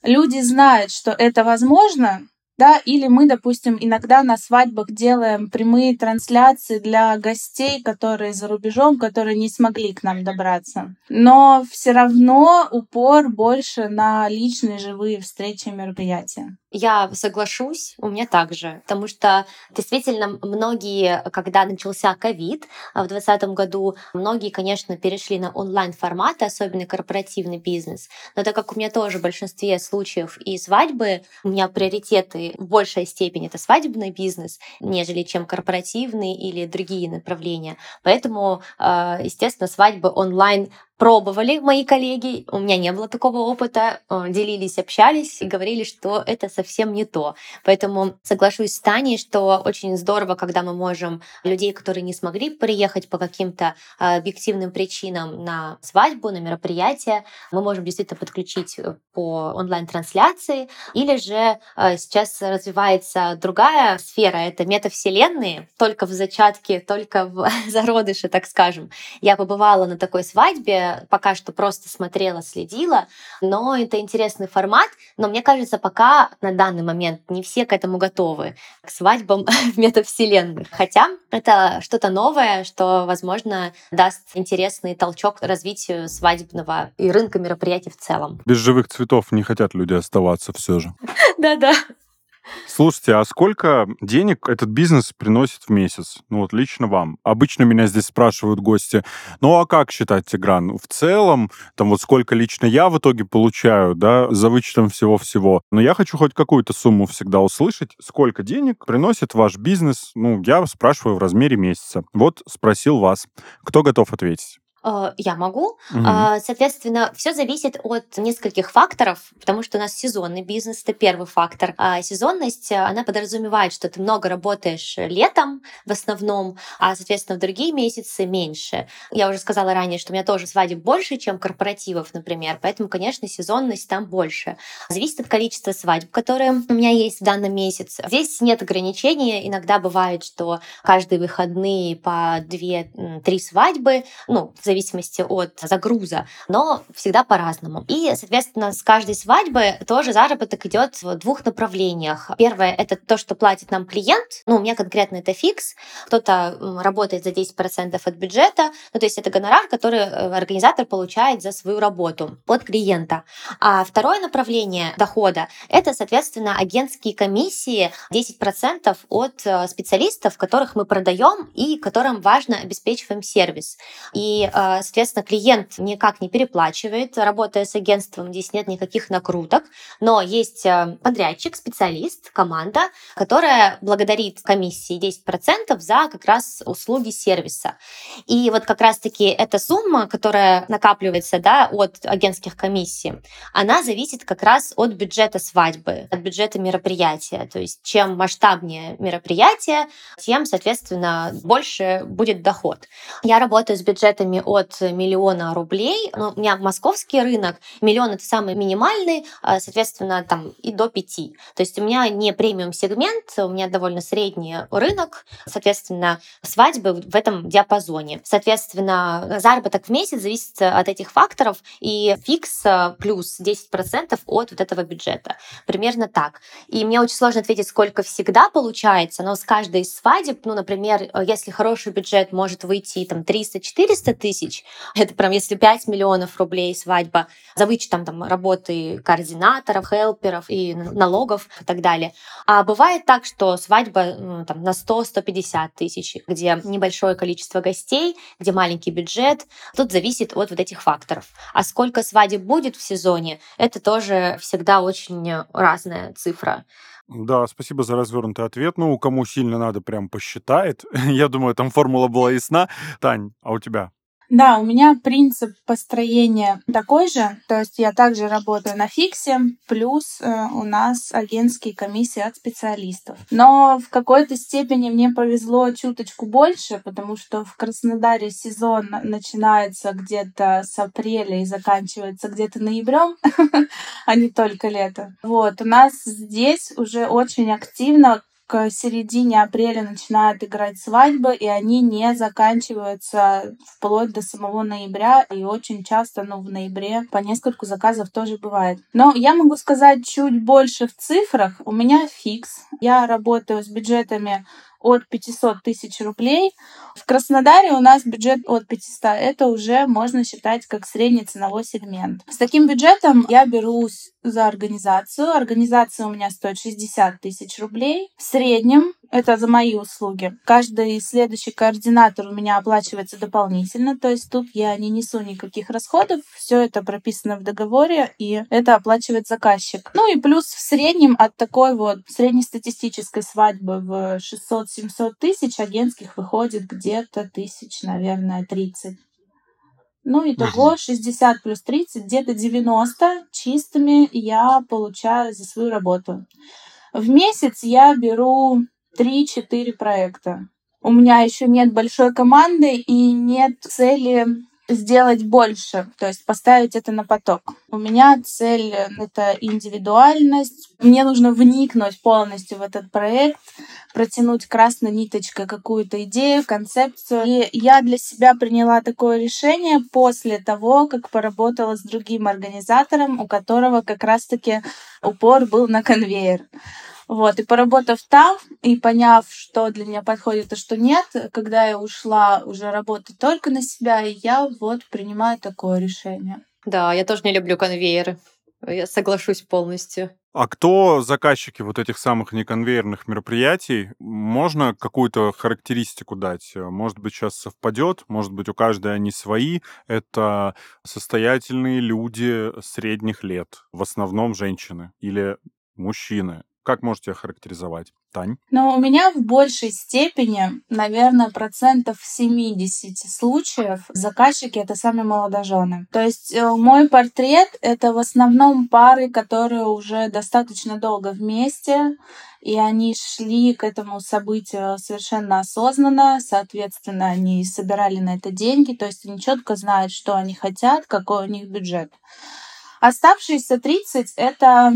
люди 0.02 0.40
знают, 0.40 0.90
что 0.90 1.12
это 1.12 1.44
возможно, 1.44 2.22
да, 2.58 2.78
или 2.78 3.06
мы, 3.06 3.26
допустим, 3.26 3.76
иногда 3.80 4.22
на 4.22 4.36
свадьбах 4.36 4.90
делаем 4.90 5.50
прямые 5.50 5.96
трансляции 5.96 6.78
для 6.78 7.16
гостей, 7.18 7.82
которые 7.82 8.32
за 8.32 8.48
рубежом, 8.48 8.98
которые 8.98 9.36
не 9.36 9.48
смогли 9.48 9.92
к 9.92 10.02
нам 10.02 10.24
добраться. 10.24 10.94
Но 11.08 11.64
все 11.70 11.92
равно 11.92 12.68
упор 12.70 13.28
больше 13.28 13.88
на 13.88 14.28
личные 14.28 14.78
живые 14.78 15.20
встречи 15.20 15.68
и 15.68 15.72
мероприятия. 15.72 16.56
Я 16.78 17.08
соглашусь, 17.14 17.94
у 17.96 18.10
меня 18.10 18.26
также, 18.26 18.82
потому 18.82 19.08
что 19.08 19.46
действительно 19.70 20.38
многие, 20.42 21.22
когда 21.30 21.64
начался 21.64 22.14
ковид 22.14 22.66
а, 22.92 23.02
в 23.02 23.08
2020 23.08 23.48
году, 23.54 23.96
многие, 24.12 24.50
конечно, 24.50 24.98
перешли 24.98 25.38
на 25.38 25.50
онлайн-форматы, 25.52 26.44
особенно 26.44 26.84
корпоративный 26.84 27.56
бизнес. 27.56 28.10
Но 28.34 28.42
так 28.42 28.54
как 28.54 28.76
у 28.76 28.78
меня 28.78 28.90
тоже 28.90 29.16
в 29.16 29.22
большинстве 29.22 29.78
случаев 29.78 30.36
и 30.36 30.58
свадьбы, 30.58 31.22
у 31.44 31.48
меня 31.48 31.68
приоритеты 31.68 32.54
в 32.58 32.66
большей 32.66 33.06
степени 33.06 33.46
это 33.46 33.56
свадебный 33.56 34.10
бизнес, 34.10 34.58
нежели 34.80 35.22
чем 35.22 35.46
корпоративный 35.46 36.34
или 36.34 36.66
другие 36.66 37.10
направления. 37.10 37.78
Поэтому, 38.02 38.60
а, 38.76 39.18
естественно, 39.22 39.66
свадьбы 39.66 40.10
онлайн 40.14 40.68
пробовали 40.98 41.58
мои 41.58 41.84
коллеги, 41.84 42.44
у 42.50 42.58
меня 42.58 42.78
не 42.78 42.92
было 42.92 43.08
такого 43.08 43.38
опыта, 43.38 44.00
э, 44.08 44.26
делились, 44.30 44.78
общались 44.78 45.42
и 45.42 45.46
говорили, 45.46 45.84
что 45.84 46.22
это 46.26 46.48
совсем 46.48 46.94
не 46.94 47.04
то. 47.04 47.34
Поэтому 47.64 48.14
соглашусь 48.22 48.74
с 48.74 48.80
Таней, 48.80 49.18
что 49.18 49.62
очень 49.64 49.96
здорово, 49.96 50.36
когда 50.36 50.62
мы 50.62 50.72
можем 50.72 51.22
людей, 51.44 51.72
которые 51.72 52.02
не 52.02 52.14
смогли 52.14 52.50
приехать 52.50 53.08
по 53.08 53.18
каким-то 53.18 53.74
э, 53.98 54.16
объективным 54.16 54.70
причинам 54.70 55.44
на 55.44 55.78
свадьбу, 55.82 56.30
на 56.30 56.38
мероприятие, 56.38 57.24
мы 57.52 57.62
можем 57.62 57.84
действительно 57.84 58.18
подключить 58.18 58.78
э, 58.78 58.96
по 59.12 59.52
онлайн-трансляции. 59.54 60.68
Или 60.94 61.16
же 61.16 61.58
сейчас 61.76 62.40
развивается 62.40 63.38
другая 63.40 63.98
сфера, 63.98 64.38
это 64.38 64.64
метавселенные, 64.64 65.68
только 65.78 66.06
в 66.06 66.10
зачатке, 66.10 66.80
только 66.80 67.26
в 67.26 67.48
зародыше, 67.68 68.28
так 68.28 68.46
скажем. 68.46 68.90
Я 69.20 69.36
побывала 69.36 69.86
на 69.86 69.98
такой 69.98 70.24
свадьбе, 70.24 70.85
пока 71.10 71.34
что 71.34 71.52
просто 71.52 71.88
смотрела, 71.88 72.42
следила, 72.42 73.06
но 73.40 73.76
это 73.76 73.98
интересный 73.98 74.48
формат, 74.48 74.88
но 75.16 75.28
мне 75.28 75.42
кажется, 75.42 75.78
пока 75.78 76.30
на 76.40 76.52
данный 76.52 76.82
момент 76.82 77.20
не 77.28 77.42
все 77.42 77.66
к 77.66 77.72
этому 77.72 77.98
готовы, 77.98 78.56
к 78.82 78.90
свадьбам 78.90 79.44
в 79.74 79.78
метавселенных. 79.78 80.68
Хотя 80.70 81.08
это 81.30 81.80
что-то 81.82 82.10
новое, 82.10 82.64
что, 82.64 83.04
возможно, 83.06 83.72
даст 83.90 84.22
интересный 84.34 84.94
толчок 84.94 85.38
развитию 85.40 86.08
свадебного 86.08 86.90
и 86.96 87.10
рынка 87.10 87.38
мероприятий 87.38 87.90
в 87.90 87.96
целом. 87.96 88.40
Без 88.44 88.56
живых 88.58 88.88
цветов 88.88 89.32
не 89.32 89.42
хотят 89.42 89.74
люди 89.74 89.94
оставаться 89.94 90.52
все 90.52 90.78
же. 90.80 90.92
Да-да. 91.38 91.74
Слушайте, 92.66 93.14
а 93.14 93.24
сколько 93.24 93.86
денег 94.00 94.48
этот 94.48 94.68
бизнес 94.68 95.12
приносит 95.16 95.64
в 95.64 95.70
месяц? 95.70 96.18
Ну 96.28 96.40
вот 96.40 96.52
лично 96.52 96.86
вам. 96.86 97.18
Обычно 97.22 97.64
меня 97.64 97.86
здесь 97.86 98.06
спрашивают 98.06 98.60
гости, 98.60 99.02
ну 99.40 99.54
а 99.56 99.66
как 99.66 99.90
считать, 99.90 100.26
Тигран? 100.26 100.76
В 100.78 100.86
целом, 100.88 101.50
там 101.74 101.90
вот 101.90 102.00
сколько 102.00 102.34
лично 102.34 102.66
я 102.66 102.88
в 102.88 102.98
итоге 102.98 103.24
получаю, 103.24 103.94
да, 103.94 104.30
за 104.30 104.50
вычетом 104.50 104.88
всего-всего. 104.90 105.62
Но 105.70 105.80
я 105.80 105.94
хочу 105.94 106.16
хоть 106.18 106.34
какую-то 106.34 106.72
сумму 106.72 107.06
всегда 107.06 107.40
услышать. 107.40 107.94
Сколько 108.00 108.42
денег 108.42 108.84
приносит 108.84 109.34
ваш 109.34 109.56
бизнес? 109.56 110.12
Ну, 110.14 110.42
я 110.44 110.64
спрашиваю 110.66 111.16
в 111.16 111.18
размере 111.18 111.56
месяца. 111.56 112.04
Вот 112.12 112.42
спросил 112.48 112.98
вас. 112.98 113.26
Кто 113.64 113.82
готов 113.82 114.12
ответить? 114.12 114.58
Э, 114.86 115.12
я 115.16 115.34
могу. 115.34 115.78
Угу. 115.90 116.40
Соответственно, 116.44 117.12
все 117.16 117.34
зависит 117.34 117.78
от 117.82 118.16
нескольких 118.16 118.70
факторов, 118.70 119.32
потому 119.40 119.62
что 119.62 119.78
у 119.78 119.80
нас 119.80 119.92
сезонный 119.92 120.42
бизнес 120.42 120.82
это 120.82 120.92
первый 120.92 121.26
фактор. 121.26 121.74
А 121.76 122.00
сезонность 122.02 122.70
она 122.70 123.02
подразумевает, 123.02 123.72
что 123.72 123.88
ты 123.88 124.00
много 124.00 124.28
работаешь 124.28 124.94
летом 124.96 125.62
в 125.84 125.90
основном, 125.90 126.56
а 126.78 126.94
соответственно 126.94 127.36
в 127.36 127.40
другие 127.40 127.72
месяцы 127.72 128.26
меньше. 128.26 128.86
Я 129.10 129.28
уже 129.28 129.38
сказала 129.38 129.74
ранее, 129.74 129.98
что 129.98 130.12
у 130.12 130.14
меня 130.14 130.24
тоже 130.24 130.46
свадеб 130.46 130.78
больше, 130.78 131.16
чем 131.16 131.38
корпоративов, 131.38 132.14
например, 132.14 132.58
поэтому, 132.62 132.88
конечно, 132.88 133.26
сезонность 133.26 133.88
там 133.88 134.06
больше. 134.06 134.56
Зависит 134.88 135.20
от 135.20 135.28
количества 135.28 135.72
свадеб, 135.72 136.10
которые 136.10 136.52
у 136.68 136.72
меня 136.72 136.90
есть 136.90 137.20
в 137.20 137.24
данном 137.24 137.54
месяце. 137.54 138.04
Здесь 138.06 138.40
нет 138.40 138.62
ограничений. 138.62 139.48
Иногда 139.48 139.80
бывает, 139.80 140.22
что 140.22 140.60
каждые 140.82 141.18
выходные 141.18 141.96
по 141.96 142.38
2-3 142.40 143.38
свадьбы, 143.38 144.04
ну, 144.28 144.52
в 144.60 144.75
зависимости 144.76 145.24
от 145.26 145.58
загруза, 145.62 146.26
но 146.48 146.82
всегда 146.94 147.24
по-разному. 147.24 147.84
И, 147.88 148.12
соответственно, 148.14 148.72
с 148.72 148.82
каждой 148.82 149.14
свадьбы 149.14 149.74
тоже 149.86 150.12
заработок 150.12 150.66
идет 150.66 151.02
в 151.02 151.16
двух 151.16 151.44
направлениях. 151.44 152.30
Первое— 152.36 152.72
это 152.78 152.96
то, 152.96 153.16
что 153.16 153.34
платит 153.34 153.70
нам 153.70 153.86
клиент. 153.86 154.42
Ну, 154.46 154.56
у 154.56 154.58
меня 154.58 154.74
конкретно 154.74 155.16
это 155.16 155.32
фикс. 155.32 155.74
Кто-то 156.06 156.58
работает 156.82 157.24
за 157.24 157.30
10% 157.30 158.00
от 158.04 158.14
бюджета. 158.14 158.70
Ну, 158.92 159.00
то 159.00 159.06
есть 159.06 159.18
это 159.18 159.30
гонорар, 159.30 159.66
который 159.68 160.00
э, 160.00 160.36
организатор 160.36 160.84
получает 160.84 161.42
за 161.42 161.52
свою 161.52 161.80
работу 161.80 162.38
от 162.46 162.64
клиента. 162.64 163.22
А 163.60 163.82
второе 163.84 164.20
направление 164.20 164.94
дохода— 164.98 165.48
это, 165.68 165.94
соответственно, 165.94 166.56
агентские 166.58 167.14
комиссии 167.14 167.90
10% 168.12 168.96
от 169.08 169.46
э, 169.46 169.68
специалистов, 169.68 170.36
которых 170.36 170.76
мы 170.76 170.84
продаем 170.84 171.50
и 171.54 171.78
которым 171.78 172.20
важно 172.20 172.58
обеспечиваем 172.58 173.22
сервис. 173.22 173.78
И 174.12 174.48
а, 174.52 174.65
соответственно, 174.82 175.24
клиент 175.24 175.78
никак 175.78 176.20
не 176.20 176.28
переплачивает, 176.28 177.18
работая 177.18 177.64
с 177.64 177.74
агентством, 177.74 178.32
здесь 178.32 178.52
нет 178.52 178.68
никаких 178.68 179.10
накруток, 179.10 179.64
но 180.00 180.20
есть 180.20 180.66
а, 180.66 180.96
подрядчик, 181.02 181.56
специалист, 181.56 182.30
команда, 182.30 182.80
которая 183.14 183.78
благодарит 183.80 184.40
комиссии 184.42 184.98
10% 184.98 185.78
за 185.78 186.08
как 186.10 186.24
раз 186.24 186.62
услуги 186.64 187.10
сервиса. 187.10 187.76
И 188.26 188.50
вот 188.50 188.64
как 188.64 188.80
раз-таки 188.80 189.24
эта 189.24 189.58
сумма, 189.58 190.06
которая 190.06 190.64
накапливается 190.68 191.38
да, 191.38 191.68
от 191.72 192.04
агентских 192.04 192.56
комиссий, 192.56 193.14
она 193.52 193.82
зависит 193.82 194.24
как 194.24 194.42
раз 194.42 194.72
от 194.76 194.92
бюджета 194.92 195.38
свадьбы, 195.38 196.08
от 196.10 196.20
бюджета 196.20 196.58
мероприятия. 196.58 197.48
То 197.52 197.58
есть 197.58 197.80
чем 197.82 198.16
масштабнее 198.16 198.96
мероприятие, 198.98 199.86
тем, 200.18 200.46
соответственно, 200.46 201.32
больше 201.42 202.02
будет 202.04 202.42
доход. 202.42 202.88
Я 203.22 203.38
работаю 203.38 203.76
с 203.76 203.82
бюджетами 203.82 204.42
от 204.46 204.80
миллиона 204.80 205.52
рублей. 205.52 206.10
Но 206.16 206.32
у 206.34 206.40
меня 206.40 206.56
московский 206.56 207.20
рынок, 207.20 207.56
миллион 207.80 208.12
это 208.12 208.24
самый 208.24 208.54
минимальный, 208.54 209.26
а, 209.42 209.60
соответственно, 209.60 210.24
там 210.24 210.54
и 210.62 210.72
до 210.72 210.88
пяти. 210.88 211.36
То 211.54 211.62
есть 211.62 211.78
у 211.78 211.84
меня 211.84 212.08
не 212.08 212.32
премиум 212.32 212.72
сегмент, 212.72 213.24
у 213.38 213.48
меня 213.48 213.68
довольно 213.68 214.00
средний 214.00 214.56
рынок, 214.70 215.26
соответственно, 215.46 216.20
свадьбы 216.42 216.94
в 216.94 217.14
этом 217.14 217.48
диапазоне. 217.48 218.20
Соответственно, 218.24 219.38
заработок 219.40 219.86
в 219.86 219.90
месяц 219.90 220.20
зависит 220.20 220.62
от 220.62 220.88
этих 220.88 221.10
факторов, 221.10 221.58
и 221.80 222.16
фикс 222.24 222.62
а, 222.64 222.90
плюс 222.98 223.40
10% 223.40 224.18
от 224.26 224.50
вот 224.50 224.60
этого 224.60 224.82
бюджета. 224.82 225.36
Примерно 225.66 226.08
так. 226.08 226.40
И 226.68 226.84
мне 226.84 227.00
очень 227.00 227.16
сложно 227.16 227.40
ответить, 227.40 227.66
сколько 227.66 228.02
всегда 228.02 228.48
получается, 228.50 229.22
но 229.22 229.34
с 229.34 229.44
каждой 229.44 229.82
из 229.82 229.94
свадеб, 229.94 230.44
ну, 230.44 230.54
например, 230.54 231.10
если 231.26 231.50
хороший 231.50 231.92
бюджет 231.92 232.32
может 232.32 232.64
выйти 232.64 233.04
там 233.04 233.20
300-400 233.20 234.14
тысяч, 234.14 234.35
тысяч. 234.36 234.64
Это 234.94 235.14
прям 235.14 235.32
если 235.32 235.54
5 235.54 235.88
миллионов 235.88 236.36
рублей 236.38 236.74
свадьба, 236.74 237.28
за 237.54 237.66
вычетом 237.66 238.04
там 238.04 238.22
работы 238.22 238.98
координаторов, 238.98 239.88
хелперов 239.88 240.46
и 240.48 240.74
налогов 240.74 241.48
и 241.60 241.64
так 241.64 241.80
далее. 241.80 242.12
А 242.46 242.62
бывает 242.62 243.06
так, 243.06 243.24
что 243.24 243.56
свадьба 243.56 244.16
ну, 244.18 244.44
там, 244.44 244.62
на 244.62 244.70
100-150 244.70 245.70
тысяч, 245.74 246.16
где 246.26 246.60
небольшое 246.64 247.14
количество 247.14 247.60
гостей, 247.60 248.16
где 248.38 248.52
маленький 248.52 248.90
бюджет. 248.90 249.46
Тут 249.76 249.92
зависит 249.92 250.36
от 250.36 250.50
вот 250.50 250.60
этих 250.60 250.82
факторов. 250.82 251.26
А 251.52 251.62
сколько 251.62 252.02
свадеб 252.02 252.42
будет 252.42 252.76
в 252.76 252.82
сезоне, 252.82 253.40
это 253.58 253.80
тоже 253.80 254.36
всегда 254.40 254.80
очень 254.80 255.32
разная 255.52 256.12
цифра. 256.14 256.64
Да, 257.08 257.46
спасибо 257.46 257.84
за 257.84 257.94
развернутый 257.94 258.44
ответ. 258.44 258.78
Ну, 258.78 258.98
кому 258.98 259.24
сильно 259.24 259.58
надо, 259.58 259.80
прям 259.80 260.08
посчитает. 260.08 260.84
Я 261.06 261.28
думаю, 261.28 261.54
там 261.54 261.70
формула 261.70 262.08
была 262.08 262.32
ясна. 262.32 262.68
Тань, 263.00 263.32
а 263.42 263.52
у 263.52 263.60
тебя? 263.60 263.92
Да, 264.28 264.58
у 264.58 264.64
меня 264.64 264.96
принцип 265.02 265.50
построения 265.66 266.60
такой 266.72 267.08
же, 267.08 267.36
то 267.48 267.60
есть 267.60 267.78
я 267.78 267.92
также 267.92 268.28
работаю 268.28 268.76
на 268.76 268.88
фиксе, 268.88 269.38
плюс 269.68 270.18
э, 270.20 270.46
у 270.52 270.64
нас 270.64 271.12
агентские 271.12 271.74
комиссии 271.74 272.20
от 272.20 272.36
специалистов. 272.36 273.18
Но 273.30 273.78
в 273.78 273.88
какой-то 273.88 274.36
степени 274.36 274.90
мне 274.90 275.10
повезло 275.10 275.70
чуточку 275.72 276.26
больше, 276.26 276.80
потому 276.84 277.16
что 277.16 277.44
в 277.44 277.56
Краснодаре 277.56 278.30
сезон 278.30 278.88
начинается 279.04 279.92
где-то 279.92 280.62
с 280.64 280.78
апреля 280.78 281.42
и 281.42 281.46
заканчивается 281.46 282.28
где-то 282.28 282.60
ноябрем, 282.60 283.16
а 284.06 284.14
не 284.16 284.28
только 284.30 284.68
лето. 284.68 285.12
Вот, 285.22 285.60
у 285.60 285.64
нас 285.64 285.92
здесь 286.04 286.72
уже 286.76 287.06
очень 287.06 287.52
активно 287.52 288.22
к 288.46 288.70
середине 288.70 289.42
апреля 289.42 289.82
начинают 289.82 290.42
играть 290.44 290.78
свадьбы, 290.78 291.34
и 291.34 291.46
они 291.46 291.80
не 291.80 292.14
заканчиваются 292.14 293.56
вплоть 293.66 294.12
до 294.12 294.22
самого 294.22 294.62
ноября, 294.62 295.22
и 295.22 295.44
очень 295.44 295.82
часто, 295.82 296.22
ну, 296.22 296.40
в 296.40 296.50
ноябре 296.50 297.02
по 297.10 297.18
нескольку 297.18 297.66
заказов 297.66 298.10
тоже 298.10 298.38
бывает. 298.38 298.78
Но 298.92 299.12
я 299.14 299.34
могу 299.34 299.56
сказать 299.56 300.06
чуть 300.06 300.44
больше 300.44 300.86
в 300.86 300.94
цифрах. 300.94 301.60
У 301.64 301.72
меня 301.72 302.06
фикс. 302.06 302.66
Я 302.80 303.06
работаю 303.06 303.62
с 303.62 303.68
бюджетами 303.68 304.46
от 304.86 305.08
500 305.08 305.62
тысяч 305.64 306.00
рублей. 306.00 306.52
В 306.94 307.04
Краснодаре 307.04 307.72
у 307.72 307.80
нас 307.80 308.04
бюджет 308.04 308.40
от 308.46 308.66
500. 308.68 309.02
Это 309.02 309.46
уже 309.46 309.86
можно 309.86 310.24
считать 310.24 310.66
как 310.66 310.86
средний 310.86 311.24
ценовой 311.24 311.64
сегмент. 311.64 312.22
С 312.30 312.36
таким 312.36 312.66
бюджетом 312.66 313.26
я 313.28 313.46
берусь 313.46 314.12
за 314.22 314.46
организацию. 314.46 315.30
Организация 315.30 316.06
у 316.06 316.10
меня 316.10 316.30
стоит 316.30 316.58
60 316.58 317.20
тысяч 317.20 317.58
рублей. 317.58 318.08
В 318.16 318.22
среднем 318.22 318.92
это 319.10 319.36
за 319.36 319.46
мои 319.46 319.74
услуги. 319.74 320.32
Каждый 320.44 321.00
следующий 321.00 321.52
координатор 321.52 322.28
у 322.28 322.34
меня 322.34 322.58
оплачивается 322.58 323.18
дополнительно, 323.18 323.98
то 323.98 324.08
есть 324.10 324.30
тут 324.30 324.46
я 324.52 324.76
не 324.76 324.90
несу 324.90 325.20
никаких 325.20 325.70
расходов, 325.70 326.20
все 326.34 326.62
это 326.62 326.82
прописано 326.82 327.36
в 327.36 327.42
договоре, 327.42 328.12
и 328.18 328.42
это 328.50 328.74
оплачивает 328.74 329.26
заказчик. 329.26 329.90
Ну 329.94 330.12
и 330.12 330.20
плюс 330.20 330.46
в 330.46 330.60
среднем 330.60 331.16
от 331.18 331.36
такой 331.36 331.74
вот 331.76 331.98
среднестатистической 332.08 333.22
свадьбы 333.22 333.80
в 333.80 334.18
600-700 334.78 335.12
тысяч 335.18 335.60
агентских 335.60 336.16
выходит 336.16 336.66
где-то 336.66 337.28
тысяч, 337.32 337.82
наверное, 337.82 338.44
30. 338.44 338.96
Ну, 340.04 340.22
итого 340.32 340.76
60 340.76 341.42
плюс 341.42 341.62
30, 341.62 342.04
где-то 342.04 342.34
90 342.34 343.26
чистыми 343.32 344.08
я 344.12 344.62
получаю 344.68 345.34
за 345.34 345.44
свою 345.44 345.70
работу. 345.70 346.26
В 346.92 347.08
месяц 347.08 347.64
я 347.64 347.94
беру 347.96 348.62
3-4 348.98 349.72
проекта. 349.72 350.48
У 350.80 350.92
меня 350.92 351.20
еще 351.20 351.48
нет 351.48 351.72
большой 351.72 352.14
команды 352.14 352.76
и 352.76 353.12
нет 353.12 353.54
цели 353.60 354.26
сделать 354.68 355.24
больше, 355.24 355.88
то 355.98 356.06
есть 356.06 356.24
поставить 356.24 356.74
это 356.74 356.92
на 356.92 357.04
поток. 357.04 357.54
У 357.70 357.78
меня 357.78 358.20
цель— 358.24 358.74
это 358.98 359.36
индивидуальность. 359.40 360.70
Мне 360.80 361.04
нужно 361.04 361.32
вникнуть 361.32 362.00
полностью 362.02 362.58
в 362.58 362.62
этот 362.62 362.90
проект, 362.90 363.38
протянуть 363.94 364.46
красной 364.46 364.90
ниточкой 364.90 365.46
какую-то 365.46 366.02
идею, 366.04 366.44
концепцию. 366.44 367.24
И 367.24 367.48
я 367.52 367.80
для 367.82 367.98
себя 367.98 368.34
приняла 368.34 368.80
такое 368.80 369.18
решение 369.18 369.80
после 369.92 370.38
того, 370.38 370.88
как 370.88 371.10
поработала 371.10 371.76
с 371.76 371.82
другим 371.82 372.26
организатором, 372.26 373.20
у 373.20 373.26
которого 373.26 373.82
как 373.82 374.02
раз-таки 374.04 374.62
упор 375.02 375.46
был 375.46 375.68
на 375.68 375.82
конвейер. 375.82 376.42
Вот, 377.08 377.38
и 377.38 377.44
поработав 377.44 378.02
там, 378.08 378.36
и 378.62 378.76
поняв, 378.76 379.26
что 379.28 379.70
для 379.70 379.86
меня 379.86 380.02
подходит, 380.02 380.52
а 380.52 380.56
что 380.56 380.76
нет, 380.76 381.06
когда 381.32 381.66
я 381.66 381.78
ушла 381.78 382.42
уже 382.44 382.70
работать 382.70 383.18
только 383.18 383.50
на 383.50 383.62
себя, 383.62 384.00
я 384.00 384.48
вот 384.60 384.84
принимаю 384.90 385.38
такое 385.38 385.78
решение. 385.78 386.40
Да, 386.64 386.92
я 386.92 387.04
тоже 387.04 387.22
не 387.24 387.32
люблю 387.32 387.56
конвейеры. 387.56 388.18
Я 388.66 388.86
соглашусь 388.86 389.42
полностью. 389.42 390.10
А 390.32 390.48
кто 390.48 391.00
заказчики 391.00 391.62
вот 391.62 391.78
этих 391.78 391.96
самых 391.96 392.32
неконвейерных 392.32 393.06
мероприятий? 393.06 393.90
Можно 393.98 394.74
какую-то 394.74 395.32
характеристику 395.32 396.16
дать? 396.16 396.52
Может 396.56 396.98
быть, 396.98 397.14
сейчас 397.14 397.36
совпадет, 397.36 398.04
может 398.08 398.32
быть, 398.32 398.48
у 398.48 398.54
каждой 398.54 398.94
они 398.94 399.12
свои. 399.12 399.60
Это 399.86 400.54
состоятельные 400.84 401.80
люди 401.80 402.52
средних 402.60 403.24
лет, 403.24 403.64
в 403.72 403.80
основном 403.80 404.34
женщины 404.34 404.92
или 405.00 405.38
мужчины. 405.76 406.42
Как 406.66 406.82
можете 406.82 407.12
охарактеризовать? 407.12 407.92
Тань? 408.12 408.38
Ну, 408.50 408.70
у 408.74 408.80
меня 408.80 409.12
в 409.12 409.22
большей 409.22 409.70
степени, 409.70 410.50
наверное, 410.68 411.30
процентов 411.30 411.98
70 412.02 412.98
случаев 412.98 413.84
заказчики— 413.90 414.58
это 414.64 414.74
сами 414.74 415.02
молодожены. 415.02 415.86
То 415.92 416.00
есть 416.00 416.34
э, 416.34 416.44
мой 416.44 416.88
портрет— 416.88 417.56
это 417.60 417.92
в 417.92 417.98
основном 417.98 418.66
пары, 418.66 419.08
которые 419.08 419.64
уже 419.64 420.08
достаточно 420.08 420.76
долго 420.76 421.12
вместе, 421.12 421.96
и 422.40 422.58
они 422.58 422.96
шли 422.96 423.54
к 423.54 423.62
этому 423.62 424.00
событию 424.00 424.76
совершенно 424.78 425.38
осознанно, 425.38 426.18
соответственно, 426.20 427.06
они 427.06 427.44
собирали 427.44 427.98
на 427.98 428.16
это 428.16 428.32
деньги, 428.32 428.74
то 428.74 428.86
есть 428.86 429.06
они 429.06 429.20
четко 429.20 429.54
знают, 429.54 429.92
что 429.92 430.16
они 430.16 430.34
хотят, 430.34 430.86
какой 430.88 431.26
у 431.26 431.30
них 431.30 431.46
бюджет. 431.48 431.92
Оставшиеся 432.80 433.60
30— 433.60 434.14
это 434.16 434.72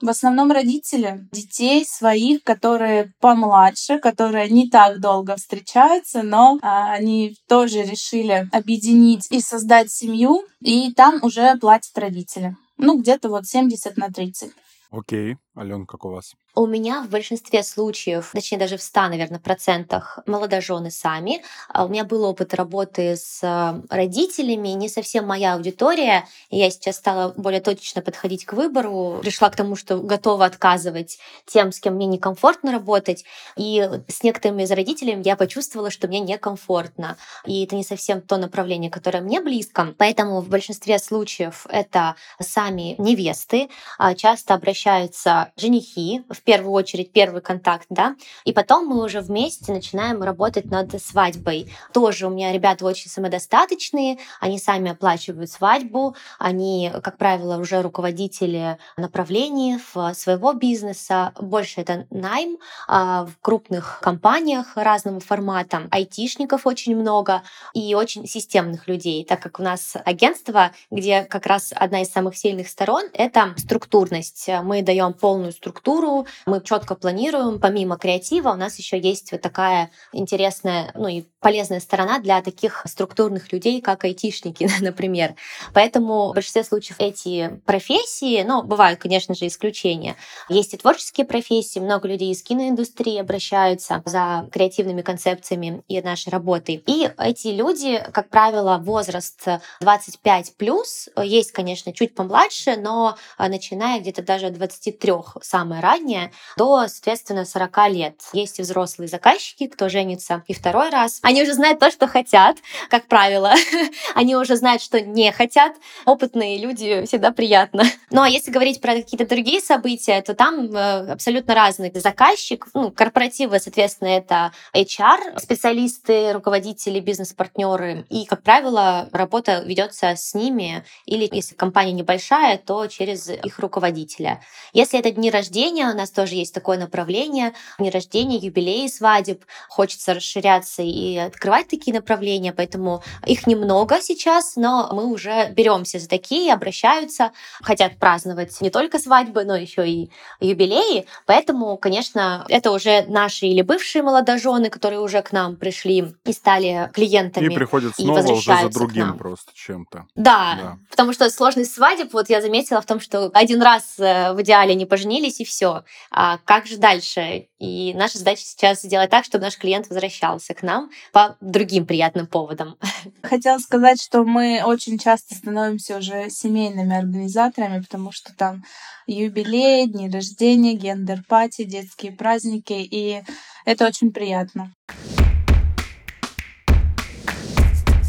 в 0.00 0.08
основном 0.08 0.50
родители 0.50 1.28
детей 1.32 1.84
своих, 1.86 2.42
которые 2.42 3.12
помладше, 3.20 3.98
которые 3.98 4.48
не 4.48 4.68
так 4.68 5.00
долго 5.00 5.36
встречаются, 5.36 6.22
но 6.22 6.58
а, 6.62 6.92
они 6.92 7.36
тоже 7.48 7.82
решили 7.82 8.48
объединить 8.52 9.30
и 9.30 9.40
создать 9.40 9.90
семью, 9.90 10.42
и 10.60 10.92
там 10.92 11.20
уже 11.22 11.56
платят 11.56 11.96
родители. 11.98 12.56
Ну, 12.76 12.98
где-то 12.98 13.28
вот 13.28 13.46
70 13.46 13.96
на 13.96 14.08
30. 14.08 14.52
Окей. 14.90 15.36
Ален, 15.56 15.86
как 15.86 16.04
у 16.04 16.10
вас? 16.10 16.34
У 16.54 16.66
меня 16.66 17.02
в 17.02 17.08
большинстве 17.08 17.62
случаев, 17.62 18.30
точнее 18.32 18.58
даже 18.58 18.76
в 18.76 18.82
100, 18.82 19.08
наверное, 19.08 19.38
процентах 19.38 20.18
молодожены 20.26 20.90
сами. 20.90 21.42
А 21.68 21.84
у 21.84 21.88
меня 21.88 22.04
был 22.04 22.24
опыт 22.24 22.54
работы 22.54 23.16
с 23.16 23.40
э, 23.42 23.80
родителями, 23.88 24.68
не 24.68 24.88
совсем 24.88 25.26
моя 25.26 25.54
аудитория. 25.54 26.26
Я 26.50 26.70
сейчас 26.70 26.96
стала 26.96 27.32
более 27.36 27.60
точечно 27.60 28.02
подходить 28.02 28.44
к 28.44 28.52
выбору, 28.52 29.20
пришла 29.22 29.50
к 29.50 29.56
тому, 29.56 29.76
что 29.76 29.98
готова 29.98 30.44
отказывать 30.44 31.18
тем, 31.46 31.72
с 31.72 31.80
кем 31.80 31.94
мне 31.94 32.06
некомфортно 32.06 32.72
работать. 32.72 33.24
И 33.56 33.88
с 34.08 34.22
некоторыми 34.22 34.64
из 34.64 34.70
родителями 34.70 35.22
я 35.24 35.36
почувствовала, 35.36 35.90
что 35.90 36.08
мне 36.08 36.20
некомфортно. 36.20 37.16
И 37.46 37.64
это 37.64 37.76
не 37.76 37.84
совсем 37.84 38.20
то 38.20 38.36
направление, 38.36 38.90
которое 38.90 39.20
мне 39.20 39.40
близко. 39.40 39.94
Поэтому 39.98 40.40
в 40.40 40.48
большинстве 40.48 40.98
случаев 40.98 41.66
это 41.70 42.16
сами 42.40 42.94
невесты 42.98 43.68
а 43.98 44.14
часто 44.14 44.54
обращаются 44.54 45.52
женихи, 45.56 46.22
в 46.28 46.42
первую 46.50 46.72
очередь 46.72 47.12
первый 47.12 47.42
контакт, 47.42 47.86
да, 47.90 48.16
и 48.44 48.52
потом 48.52 48.84
мы 48.86 49.04
уже 49.04 49.20
вместе 49.20 49.72
начинаем 49.72 50.20
работать 50.20 50.64
над 50.64 51.00
свадьбой. 51.00 51.72
Тоже 51.92 52.26
у 52.26 52.30
меня 52.30 52.52
ребята 52.52 52.84
очень 52.84 53.08
самодостаточные, 53.08 54.18
они 54.40 54.58
сами 54.58 54.90
оплачивают 54.90 55.48
свадьбу, 55.48 56.16
они, 56.40 56.90
как 57.04 57.18
правило, 57.18 57.56
уже 57.58 57.82
руководители 57.82 58.78
направлений 58.96 59.78
своего 60.12 60.52
бизнеса, 60.52 61.32
больше 61.40 61.82
это 61.82 62.08
найм 62.10 62.58
а 62.88 63.26
в 63.26 63.40
крупных 63.40 64.00
компаниях 64.02 64.72
разного 64.74 65.20
формата, 65.20 65.82
айтишников 65.92 66.66
очень 66.66 66.96
много 66.96 67.42
и 67.74 67.94
очень 67.94 68.26
системных 68.26 68.88
людей, 68.88 69.24
так 69.24 69.40
как 69.40 69.60
у 69.60 69.62
нас 69.62 69.96
агентство, 70.04 70.72
где 70.90 71.22
как 71.22 71.46
раз 71.46 71.72
одна 71.76 72.02
из 72.02 72.10
самых 72.10 72.36
сильных 72.36 72.68
сторон— 72.68 73.04
это 73.12 73.54
структурность. 73.56 74.50
Мы 74.64 74.82
даем 74.82 75.12
полную 75.12 75.52
структуру, 75.52 76.26
Мы 76.46 76.60
четко 76.62 76.94
планируем. 76.94 77.60
Помимо 77.60 77.96
креатива 77.96 78.50
у 78.50 78.56
нас 78.56 78.78
еще 78.78 78.98
есть 78.98 79.32
вот 79.32 79.40
такая 79.40 79.90
интересная, 80.12 80.92
ну 80.94 81.08
и 81.08 81.24
полезная 81.40 81.80
сторона 81.80 82.18
для 82.18 82.42
таких 82.42 82.82
структурных 82.86 83.52
людей, 83.52 83.80
как 83.80 84.04
айтишники, 84.04 84.68
например. 84.80 85.34
Поэтому 85.72 86.30
в 86.30 86.34
большинстве 86.34 86.64
случаев 86.64 86.96
эти 86.98 87.60
профессии, 87.64 88.42
ну, 88.42 88.62
бывают, 88.62 89.00
конечно 89.00 89.34
же, 89.34 89.46
исключения. 89.46 90.16
Есть 90.48 90.74
и 90.74 90.76
творческие 90.76 91.26
профессии, 91.26 91.78
много 91.78 92.08
людей 92.08 92.30
из 92.32 92.42
киноиндустрии 92.42 93.18
обращаются 93.18 94.02
за 94.04 94.48
креативными 94.52 95.02
концепциями 95.02 95.82
и 95.88 96.00
нашей 96.00 96.30
работой. 96.30 96.82
И 96.86 97.10
эти 97.18 97.48
люди, 97.48 98.02
как 98.12 98.28
правило, 98.28 98.78
возраст 98.78 99.46
25 99.80 100.56
плюс, 100.56 101.08
есть, 101.16 101.52
конечно, 101.52 101.92
чуть 101.92 102.14
помладше, 102.14 102.76
но 102.76 103.16
начиная 103.38 104.00
где-то 104.00 104.22
даже 104.22 104.46
от 104.46 104.54
23 104.54 105.12
самое 105.42 105.80
раннее, 105.80 106.19
до, 106.56 106.86
соответственно, 106.88 107.44
40 107.44 107.88
лет. 107.90 108.20
Есть 108.32 108.58
и 108.58 108.62
взрослые 108.62 109.08
заказчики, 109.08 109.66
кто 109.66 109.88
женится 109.88 110.42
и 110.46 110.54
второй 110.54 110.90
раз. 110.90 111.20
Они 111.22 111.42
уже 111.42 111.54
знают 111.54 111.78
то, 111.78 111.90
что 111.90 112.06
хотят, 112.06 112.56
как 112.88 113.06
правило. 113.06 113.54
Они 114.14 114.36
уже 114.36 114.56
знают, 114.56 114.82
что 114.82 115.00
не 115.00 115.32
хотят. 115.32 115.74
Опытные 116.04 116.58
люди 116.58 117.04
всегда 117.06 117.30
приятно. 117.32 117.84
Ну 118.12 118.22
а 118.22 118.28
если 118.28 118.50
говорить 118.50 118.80
про 118.80 118.94
какие-то 118.94 119.24
другие 119.24 119.60
события, 119.60 120.20
то 120.20 120.34
там 120.34 120.74
э, 120.74 121.12
абсолютно 121.12 121.54
разный 121.54 121.92
заказчик. 121.94 122.66
Ну, 122.74 122.90
корпоративы, 122.90 123.60
соответственно, 123.60 124.08
это 124.08 124.52
HR, 124.74 125.38
специалисты, 125.38 126.32
руководители, 126.32 126.98
бизнес-партнеры. 126.98 128.04
И, 128.08 128.24
как 128.26 128.42
правило, 128.42 129.08
работа 129.12 129.62
ведется 129.64 130.08
с 130.16 130.34
ними. 130.34 130.84
Или 131.06 131.28
если 131.30 131.54
компания 131.54 131.92
небольшая, 131.92 132.58
то 132.58 132.86
через 132.88 133.28
их 133.28 133.58
руководителя. 133.60 134.42
Если 134.72 134.98
это 134.98 135.10
дни 135.10 135.30
рождения, 135.30 135.88
у 135.88 135.96
нас 135.96 136.09
тоже 136.10 136.34
есть 136.34 136.54
такое 136.54 136.78
направление. 136.78 137.52
Дни 137.78 137.90
рождения, 137.90 138.36
юбилеи, 138.36 138.86
свадеб. 138.88 139.44
Хочется 139.68 140.14
расширяться 140.14 140.82
и 140.82 141.16
открывать 141.16 141.68
такие 141.68 141.94
направления, 141.94 142.52
поэтому 142.52 143.02
их 143.26 143.46
немного 143.46 144.00
сейчас, 144.00 144.56
но 144.56 144.90
мы 144.92 145.06
уже 145.06 145.50
беремся 145.50 145.98
за 145.98 146.08
такие, 146.08 146.52
обращаются, 146.52 147.32
хотят 147.62 147.98
праздновать 147.98 148.60
не 148.60 148.70
только 148.70 148.98
свадьбы, 148.98 149.44
но 149.44 149.56
еще 149.56 149.88
и 149.88 150.10
юбилеи. 150.40 151.06
Поэтому, 151.26 151.76
конечно, 151.76 152.44
это 152.48 152.70
уже 152.70 153.04
наши 153.08 153.46
или 153.46 153.62
бывшие 153.62 154.02
молодожены, 154.02 154.70
которые 154.70 155.00
уже 155.00 155.22
к 155.22 155.32
нам 155.32 155.56
пришли 155.56 156.14
и 156.24 156.32
стали 156.32 156.90
клиентами. 156.92 157.52
И 157.52 157.54
приходят 157.54 157.94
снова 157.94 158.20
и 158.20 158.32
уже 158.32 158.56
за 158.62 158.68
другим 158.68 159.16
просто 159.18 159.52
чем-то. 159.54 160.06
Да, 160.14 160.58
да, 160.60 160.78
потому 160.90 161.12
что 161.12 161.28
сложность 161.30 161.74
свадеб, 161.74 162.12
вот 162.12 162.28
я 162.28 162.40
заметила 162.40 162.80
в 162.80 162.86
том, 162.86 163.00
что 163.00 163.30
один 163.34 163.62
раз 163.62 163.94
э, 163.98 164.32
в 164.32 164.42
идеале 164.42 164.74
не 164.74 164.86
поженились 164.86 165.40
и 165.40 165.44
все. 165.44 165.84
А 166.10 166.38
как 166.38 166.66
же 166.66 166.76
дальше? 166.76 167.48
И 167.58 167.94
наша 167.94 168.18
задача 168.18 168.42
сейчас 168.42 168.82
сделать 168.82 169.10
так, 169.10 169.24
чтобы 169.24 169.44
наш 169.44 169.56
клиент 169.56 169.88
возвращался 169.88 170.54
к 170.54 170.62
нам 170.62 170.90
по 171.12 171.36
другим 171.40 171.86
приятным 171.86 172.26
поводам. 172.26 172.76
Хотела 173.22 173.58
сказать, 173.58 174.02
что 174.02 174.24
мы 174.24 174.62
очень 174.64 174.98
часто 174.98 175.34
становимся 175.34 175.98
уже 175.98 176.30
семейными 176.30 176.96
организаторами, 176.96 177.80
потому 177.80 178.12
что 178.12 178.34
там 178.34 178.64
юбилей, 179.06 179.86
дни 179.86 180.08
рождения, 180.08 180.74
gender 180.74 181.19
party, 181.19 181.64
детские 181.64 182.12
праздники, 182.12 182.72
и 182.72 183.22
это 183.64 183.86
очень 183.86 184.12
приятно. 184.12 184.72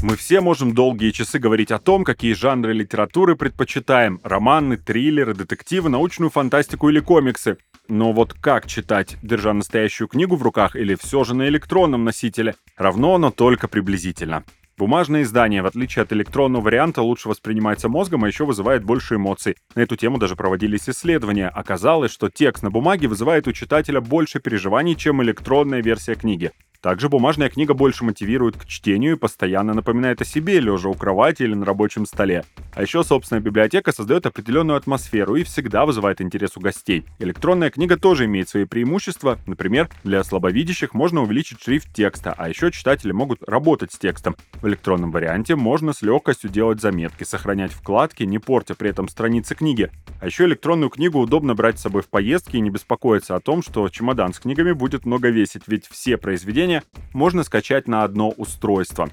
Мы 0.04 0.16
все 0.16 0.42
можем 0.42 0.74
долгие 0.74 1.12
часы 1.12 1.38
говорить 1.38 1.72
о 1.72 1.78
том, 1.78 2.04
какие 2.04 2.34
жанры 2.34 2.74
литературы 2.74 3.36
предпочитаем. 3.36 4.20
Романы, 4.24 4.78
триллеры, 4.78 5.36
детективы, 5.36 5.90
научную 5.90 6.32
фантастику 6.32 6.90
или 6.90 7.00
комиксы. 7.00 7.58
Но 7.88 8.14
вот 8.14 8.34
как 8.34 8.68
читать, 8.68 9.18
держа 9.22 9.54
настоящую 9.54 10.08
книгу 10.08 10.36
в 10.36 10.44
руках 10.44 10.76
или 10.76 10.96
все 10.96 11.24
же 11.24 11.36
на 11.36 11.48
электронном 11.48 12.04
носителе, 12.04 12.56
равно, 12.78 13.18
но 13.18 13.32
только 13.32 13.68
приблизительно. 13.68 14.44
Бумажное 14.78 15.22
издание, 15.22 15.62
в 15.62 15.68
отличие 15.68 16.02
от 16.02 16.12
электронного 16.12 16.64
варианта, 16.64 17.04
лучше 17.04 17.30
воспринимается 17.30 17.88
мозгом, 17.88 18.24
а 18.24 18.28
еще 18.28 18.46
вызывает 18.46 18.84
больше 18.84 19.16
эмоций. 19.16 19.56
На 19.76 19.82
эту 19.82 19.96
тему 19.96 20.18
даже 20.18 20.36
проводились 20.36 20.90
исследования. 20.90 21.50
Оказалось, 21.50 22.12
что 22.12 22.30
текст 22.30 22.64
на 22.64 22.72
бумаге 22.72 23.08
вызывает 23.08 23.48
у 23.48 23.52
читателя 23.52 24.02
больше 24.02 24.40
переживаний, 24.40 24.96
чем 24.96 25.22
электронная 25.22 25.84
версия 25.84 26.16
книги. 26.16 26.52
Также 26.82 27.10
бумажная 27.10 27.50
книга 27.50 27.76
больше 27.76 28.04
мотивирует 28.04 28.58
к 28.58 28.66
чтению 28.66 29.14
и 29.14 29.18
постоянно 29.18 29.76
напоминает 29.76 30.20
о 30.22 30.26
себе, 30.26 30.60
лежа 30.60 30.90
у 30.90 30.96
кровати 30.96 31.44
или 31.44 31.54
на 31.54 31.64
рабочем 31.64 32.08
столе. 32.08 32.44
А 32.74 32.82
еще 32.82 33.04
собственная 33.04 33.42
библиотека 33.42 33.92
создает 33.92 34.26
определенную 34.26 34.78
атмосферу 34.78 35.36
и 35.36 35.44
всегда 35.44 35.86
вызывает 35.86 36.22
интерес 36.22 36.58
у 36.58 36.60
гостей. 36.60 37.06
Электронная 37.20 37.70
книга 37.70 37.98
тоже 37.98 38.26
имеет 38.26 38.50
свои 38.50 38.66
преимущества. 38.66 39.38
Например, 39.46 39.90
для 40.04 40.24
слабовидящих 40.24 40.96
можно 40.96 41.22
увеличить 41.22 41.62
шрифт 41.62 41.94
текста, 41.94 42.34
а 42.36 42.50
еще 42.50 42.72
читатели 42.72 43.12
могут 43.12 43.44
работать 43.48 43.92
с 43.92 44.00
текстом. 44.00 44.36
В 44.62 44.68
электронном 44.68 45.12
варианте 45.12 45.56
можно 45.56 45.94
с 45.94 46.02
легкостью 46.02 46.50
делать 46.50 46.82
заметки, 46.82 47.24
сохранять 47.26 47.74
вкладки, 47.74 48.24
не 48.24 48.40
портя 48.40 48.74
при 48.74 48.90
этом 48.90 49.08
страницы 49.08 49.54
книги. 49.54 49.92
А 50.20 50.26
еще 50.26 50.46
электронную 50.46 50.90
книгу 50.90 51.20
удобно 51.20 51.54
брать 51.54 51.78
с 51.78 51.84
собой 51.84 52.02
в 52.02 52.08
поездки 52.08 52.56
и 52.56 52.62
не 52.62 52.72
беспокоиться 52.72 53.36
о 53.36 53.40
том, 53.40 53.62
что 53.62 53.88
чемодан 53.90 54.34
с 54.34 54.40
книгами 54.40 54.72
будет 54.72 55.06
много 55.06 55.30
весить, 55.30 55.64
ведь 55.68 55.88
все 55.88 56.18
произведения 56.18 56.71
приложение 56.72 56.84
можно 57.14 57.44
скачать 57.44 57.88
на 57.88 58.04
одно 58.04 58.30
устройство. 58.30 59.10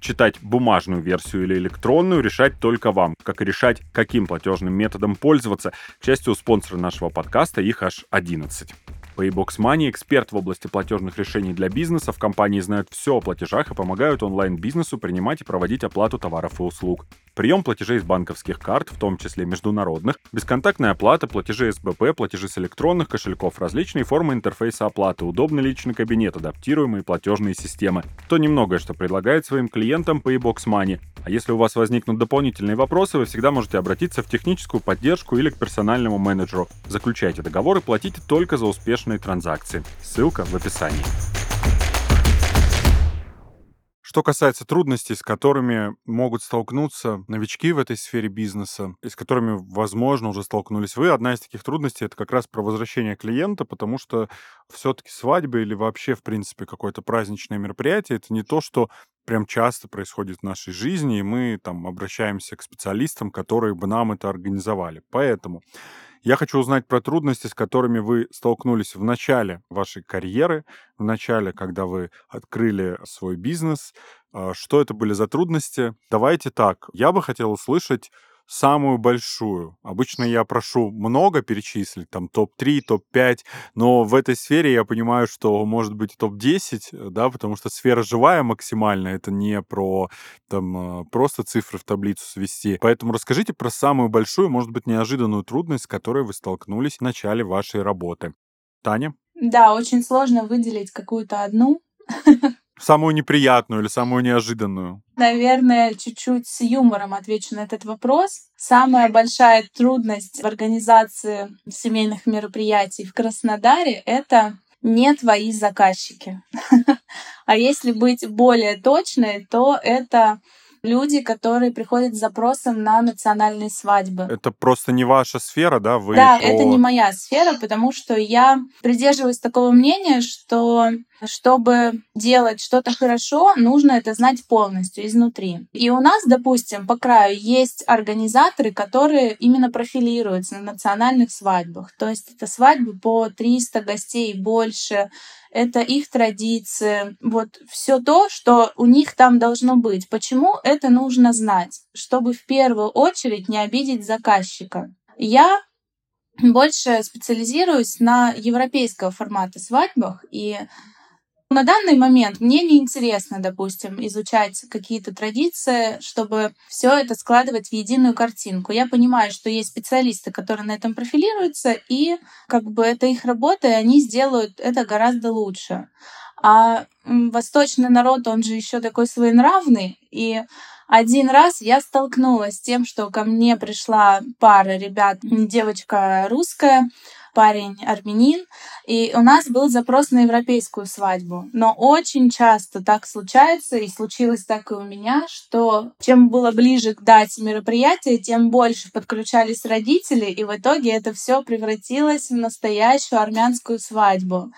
Читать 0.00 0.36
бумажную 0.40 1.00
версию 1.00 1.44
или 1.44 1.54
электронную 1.54 2.22
решать 2.22 2.58
только 2.58 2.90
вам, 2.90 3.14
как 3.22 3.40
и 3.40 3.44
решать, 3.44 3.82
каким 3.92 4.26
платежным 4.26 4.74
методом 4.74 5.14
пользоваться. 5.14 5.72
К 6.00 6.04
счастью, 6.04 6.32
у 6.32 6.36
спонсора 6.36 6.78
нашего 6.78 7.08
подкаста 7.08 7.60
их 7.60 7.82
аж 7.82 8.04
11. 8.10 8.74
Paybox 9.16 9.58
Money– 9.58 9.88
эксперт 9.90 10.32
в 10.32 10.36
области 10.36 10.66
платежных 10.66 11.18
решений 11.18 11.52
для 11.52 11.68
бизнеса. 11.68 12.12
В 12.12 12.18
компании 12.18 12.60
знают 12.60 12.88
все 12.90 13.16
о 13.16 13.20
платежах 13.20 13.70
и 13.70 13.74
помогают 13.74 14.22
онлайн-бизнесу 14.22 14.98
принимать 14.98 15.40
и 15.40 15.44
проводить 15.44 15.84
оплату 15.84 16.18
товаров 16.18 16.60
и 16.60 16.62
услуг. 16.62 17.06
Прием 17.34 17.62
платежей 17.62 17.98
с 17.98 18.02
банковских 18.02 18.58
карт, 18.58 18.90
в 18.90 18.98
том 18.98 19.16
числе 19.16 19.46
международных, 19.46 20.16
бесконтактная 20.32 20.90
оплата, 20.90 21.26
платежи 21.26 21.72
СБП, 21.72 22.14
платежи 22.14 22.46
с 22.46 22.58
электронных 22.58 23.08
кошельков, 23.08 23.58
различные 23.58 24.04
формы 24.04 24.34
интерфейса 24.34 24.84
оплаты, 24.84 25.24
удобный 25.24 25.62
личный 25.62 25.94
кабинет, 25.94 26.36
адаптируемые 26.36 27.02
платежные 27.02 27.54
системы. 27.54 28.02
То 28.28 28.36
немногое, 28.36 28.78
что 28.78 28.92
предлагает 28.92 29.46
своим 29.46 29.68
клиентам 29.68 30.20
Paybox 30.22 30.66
Money. 30.66 31.00
А 31.24 31.30
если 31.30 31.52
у 31.52 31.56
вас 31.56 31.76
возникнут 31.76 32.18
дополнительные 32.18 32.76
вопросы, 32.76 33.16
вы 33.16 33.26
всегда 33.26 33.50
можете 33.50 33.78
обратиться 33.78 34.22
в 34.22 34.26
техническую 34.26 34.80
поддержку 34.80 35.36
или 35.36 35.50
к 35.50 35.56
персональному 35.56 36.18
менеджеру. 36.18 36.68
Заключайте 36.88 37.42
договор 37.42 37.78
и 37.78 37.80
платите 37.80 38.20
только 38.26 38.56
за 38.56 38.66
успешные 39.02 39.18
транзакции. 39.18 39.82
Ссылка 40.00 40.44
в 40.44 40.54
описании. 40.54 41.02
Что 44.00 44.22
касается 44.22 44.64
трудностей, 44.66 45.14
с 45.14 45.22
которыми 45.22 45.96
могут 46.04 46.42
столкнуться 46.42 47.24
новички 47.28 47.72
в 47.72 47.78
этой 47.78 47.96
сфере 47.96 48.28
бизнеса, 48.28 48.94
и 49.02 49.08
с 49.08 49.16
которыми, 49.16 49.58
возможно, 49.74 50.28
уже 50.28 50.42
столкнулись 50.42 50.96
вы, 50.96 51.08
одна 51.08 51.32
из 51.32 51.40
таких 51.40 51.64
трудностей— 51.64 52.04
это 52.06 52.16
как 52.16 52.30
раз 52.30 52.46
про 52.46 52.62
возвращение 52.62 53.16
клиента, 53.16 53.64
потому 53.64 53.98
что 53.98 54.28
все-таки 54.70 55.08
свадьба 55.10 55.60
или 55.60 55.74
вообще, 55.74 56.14
в 56.14 56.22
принципе, 56.22 56.66
какое-то 56.66 57.00
праздничное 57.00 57.58
мероприятие— 57.58 58.16
это 58.18 58.34
не 58.34 58.42
то, 58.42 58.60
что 58.60 58.88
прям 59.24 59.46
часто 59.46 59.88
происходит 59.88 60.38
в 60.40 60.42
нашей 60.42 60.72
жизни, 60.72 61.20
и 61.20 61.22
мы 61.22 61.58
там 61.62 61.86
обращаемся 61.86 62.54
к 62.56 62.62
специалистам, 62.62 63.30
которые 63.30 63.74
бы 63.74 63.86
нам 63.86 64.12
это 64.12 64.28
организовали. 64.28 65.02
Поэтому 65.10 65.62
я 66.22 66.36
хочу 66.36 66.58
узнать 66.58 66.86
про 66.86 67.00
трудности, 67.00 67.48
с 67.48 67.54
которыми 67.54 67.98
вы 67.98 68.28
столкнулись 68.30 68.94
в 68.94 69.02
начале 69.02 69.62
вашей 69.68 70.02
карьеры, 70.02 70.64
в 70.96 71.02
начале, 71.02 71.52
когда 71.52 71.84
вы 71.84 72.10
открыли 72.28 72.98
свой 73.04 73.36
бизнес. 73.36 73.92
А, 74.32 74.54
что 74.54 74.80
это 74.80 74.94
были 74.94 75.12
за 75.14 75.26
трудности? 75.26 75.94
Давайте 76.10 76.50
так. 76.50 76.88
Я 76.92 77.10
бы 77.10 77.22
хотел 77.22 77.50
услышать 77.50 78.12
самую 78.46 78.98
большую. 78.98 79.76
Обычно 79.82 80.24
я 80.24 80.44
прошу 80.44 80.90
много 80.90 81.42
перечислить, 81.42 82.10
там 82.10 82.28
топ-3, 82.28 82.80
топ-5, 82.86 83.38
но 83.74 84.04
в 84.04 84.14
этой 84.14 84.36
сфере 84.36 84.72
я 84.72 84.84
понимаю, 84.84 85.26
что 85.26 85.64
может 85.64 85.94
быть 85.94 86.16
топ-10, 86.16 86.80
э, 86.92 87.10
да, 87.10 87.30
потому 87.30 87.56
что 87.56 87.68
сфера 87.68 88.02
живая 88.02 88.42
максимально, 88.42 89.08
это 89.08 89.30
не 89.30 89.62
про 89.62 90.08
там 90.48 91.02
э, 91.02 91.04
просто 91.10 91.42
цифры 91.44 91.78
в 91.78 91.84
таблицу 91.84 92.24
свести. 92.24 92.78
Поэтому 92.80 93.12
расскажите 93.12 93.52
про 93.52 93.70
самую 93.70 94.08
большую, 94.08 94.50
может 94.50 94.70
быть, 94.70 94.86
неожиданную 94.86 95.44
трудность, 95.44 95.84
с 95.84 95.88
которой 95.88 96.24
вы 96.24 96.32
столкнулись 96.32 96.98
в 96.98 97.00
начале 97.02 97.44
вашей 97.44 97.82
работы. 97.82 98.34
Таня? 98.82 99.14
Да, 99.34 99.74
очень 99.74 100.02
сложно 100.02 100.44
выделить 100.44 100.90
какую-то 100.90 101.42
одну. 101.42 101.80
Самую 102.82 103.14
неприятную 103.14 103.80
или 103.82 103.88
самую 103.88 104.24
неожиданную? 104.24 105.02
Наверное, 105.16 105.94
чуть-чуть 105.94 106.48
с 106.48 106.62
юмором 106.62 107.14
отвечу 107.14 107.54
на 107.54 107.60
этот 107.60 107.84
вопрос. 107.84 108.48
Самая 108.56 109.08
большая 109.08 109.64
трудность 109.76 110.42
в 110.42 110.46
организации 110.46 111.48
семейных 111.70 112.26
мероприятий 112.26 113.04
в 113.04 113.12
Краснодаре— 113.12 114.02
это 114.06 114.58
не 114.82 115.14
твои 115.14 115.52
заказчики. 115.52 116.42
А 117.44 117.56
если 117.56 117.90
быть 117.90 118.26
более 118.26 118.80
точной, 118.80 119.46
то 119.50 119.76
это 119.82 120.40
люди, 120.82 121.20
которые 121.20 121.70
приходят 121.70 122.14
с 122.14 122.18
запросом 122.18 122.82
на 122.82 123.02
национальные 123.02 123.70
свадьбы. 123.70 124.24
Это 124.24 124.50
просто 124.50 124.92
не 124.92 125.04
ваша 125.04 125.38
сфера, 125.38 125.78
да? 125.78 125.98
Вы 125.98 126.16
да, 126.16 126.38
по... 126.38 126.42
это 126.42 126.64
не 126.64 126.78
моя 126.78 127.12
сфера, 127.12 127.56
потому 127.58 127.92
что 127.92 128.14
я 128.14 128.58
придерживаюсь 128.82 129.38
такого 129.38 129.70
мнения, 129.70 130.20
что 130.20 130.90
чтобы 131.24 132.02
делать 132.14 132.60
что-то 132.60 132.92
хорошо, 132.92 133.54
нужно 133.54 133.92
это 133.92 134.12
знать 134.14 134.44
полностью 134.46 135.06
изнутри. 135.06 135.66
И 135.72 135.88
у 135.90 136.00
нас, 136.00 136.24
допустим, 136.26 136.86
по 136.86 136.96
краю 136.96 137.38
есть 137.38 137.84
организаторы, 137.86 138.72
которые 138.72 139.34
именно 139.34 139.70
профилируются 139.70 140.56
на 140.56 140.72
национальных 140.72 141.30
свадьбах. 141.30 141.92
То 141.96 142.08
есть 142.08 142.32
это 142.34 142.46
свадьбы 142.46 142.98
по 142.98 143.30
300 143.30 143.82
гостей 143.82 144.34
больше, 144.34 145.10
это 145.52 145.80
их 145.80 146.08
традиции, 146.08 147.14
вот 147.20 147.58
все 147.68 148.00
то, 148.00 148.28
что 148.30 148.72
у 148.76 148.86
них 148.86 149.14
там 149.14 149.38
должно 149.38 149.76
быть. 149.76 150.08
Почему 150.08 150.56
это 150.64 150.71
нужно 150.88 151.32
знать? 151.32 151.80
Чтобы 151.94 152.32
в 152.32 152.44
первую 152.46 152.88
очередь 152.88 153.48
не 153.48 153.58
обидеть 153.58 154.06
заказчика. 154.06 154.90
Я 155.16 155.60
больше 156.40 157.02
специализируюсь 157.02 158.00
на 158.00 158.32
европейского 158.36 159.10
формата 159.10 159.58
свадьбах, 159.58 160.24
и 160.30 160.58
на 161.52 161.64
данный 161.64 161.96
момент 161.96 162.40
мне 162.40 162.62
не 162.62 162.78
интересно, 162.78 163.38
допустим, 163.38 164.04
изучать 164.06 164.64
какие-то 164.70 165.14
традиции, 165.14 165.98
чтобы 166.00 166.54
все 166.68 166.90
это 166.94 167.14
складывать 167.14 167.68
в 167.68 167.72
единую 167.74 168.14
картинку. 168.14 168.72
Я 168.72 168.86
понимаю, 168.86 169.30
что 169.30 169.50
есть 169.50 169.68
специалисты, 169.68 170.30
которые 170.30 170.66
на 170.66 170.72
этом 170.72 170.94
профилируются, 170.94 171.76
и 171.90 172.16
как 172.48 172.64
бы 172.64 172.84
это 172.84 173.06
их 173.06 173.26
работа, 173.26 173.68
и 173.68 173.72
они 173.72 174.00
сделают 174.00 174.60
это 174.60 174.86
гораздо 174.86 175.30
лучше. 175.30 175.88
А 176.42 176.86
восточный 177.04 177.88
народ, 177.88 178.26
он 178.26 178.42
же 178.42 178.54
еще 178.54 178.80
такой 178.80 179.06
своенравный, 179.06 179.98
и 180.10 180.42
один 180.88 181.30
раз 181.30 181.60
я 181.62 181.80
столкнулась 181.80 182.56
с 182.56 182.60
тем, 182.60 182.84
что 182.84 183.10
ко 183.10 183.24
мне 183.24 183.56
пришла 183.56 184.20
пара 184.38 184.76
ребят, 184.76 185.18
девочка 185.22 186.26
русская, 186.28 186.88
парень 187.32 187.78
армянин, 187.84 188.44
и 188.86 189.12
у 189.14 189.20
нас 189.22 189.48
был 189.48 189.68
запрос 189.68 190.10
на 190.10 190.22
европейскую 190.22 190.86
свадьбу. 190.86 191.48
Но 191.52 191.72
очень 191.72 192.30
часто 192.30 192.82
так 192.82 193.06
случается, 193.06 193.76
и 193.76 193.88
случилось 193.88 194.44
так 194.44 194.70
и 194.70 194.74
у 194.74 194.82
меня, 194.82 195.26
что 195.28 195.92
чем 196.00 196.28
было 196.28 196.52
ближе 196.52 196.94
к 196.94 197.02
дате 197.02 197.42
мероприятия, 197.42 198.18
тем 198.18 198.50
больше 198.50 198.90
подключались 198.92 199.64
родители, 199.64 200.26
и 200.26 200.44
в 200.44 200.56
итоге 200.56 200.92
это 200.92 201.12
все 201.12 201.42
превратилось 201.42 202.30
в 202.30 202.34
настоящую 202.34 203.20
армянскую 203.20 203.78
свадьбу. 203.78 204.52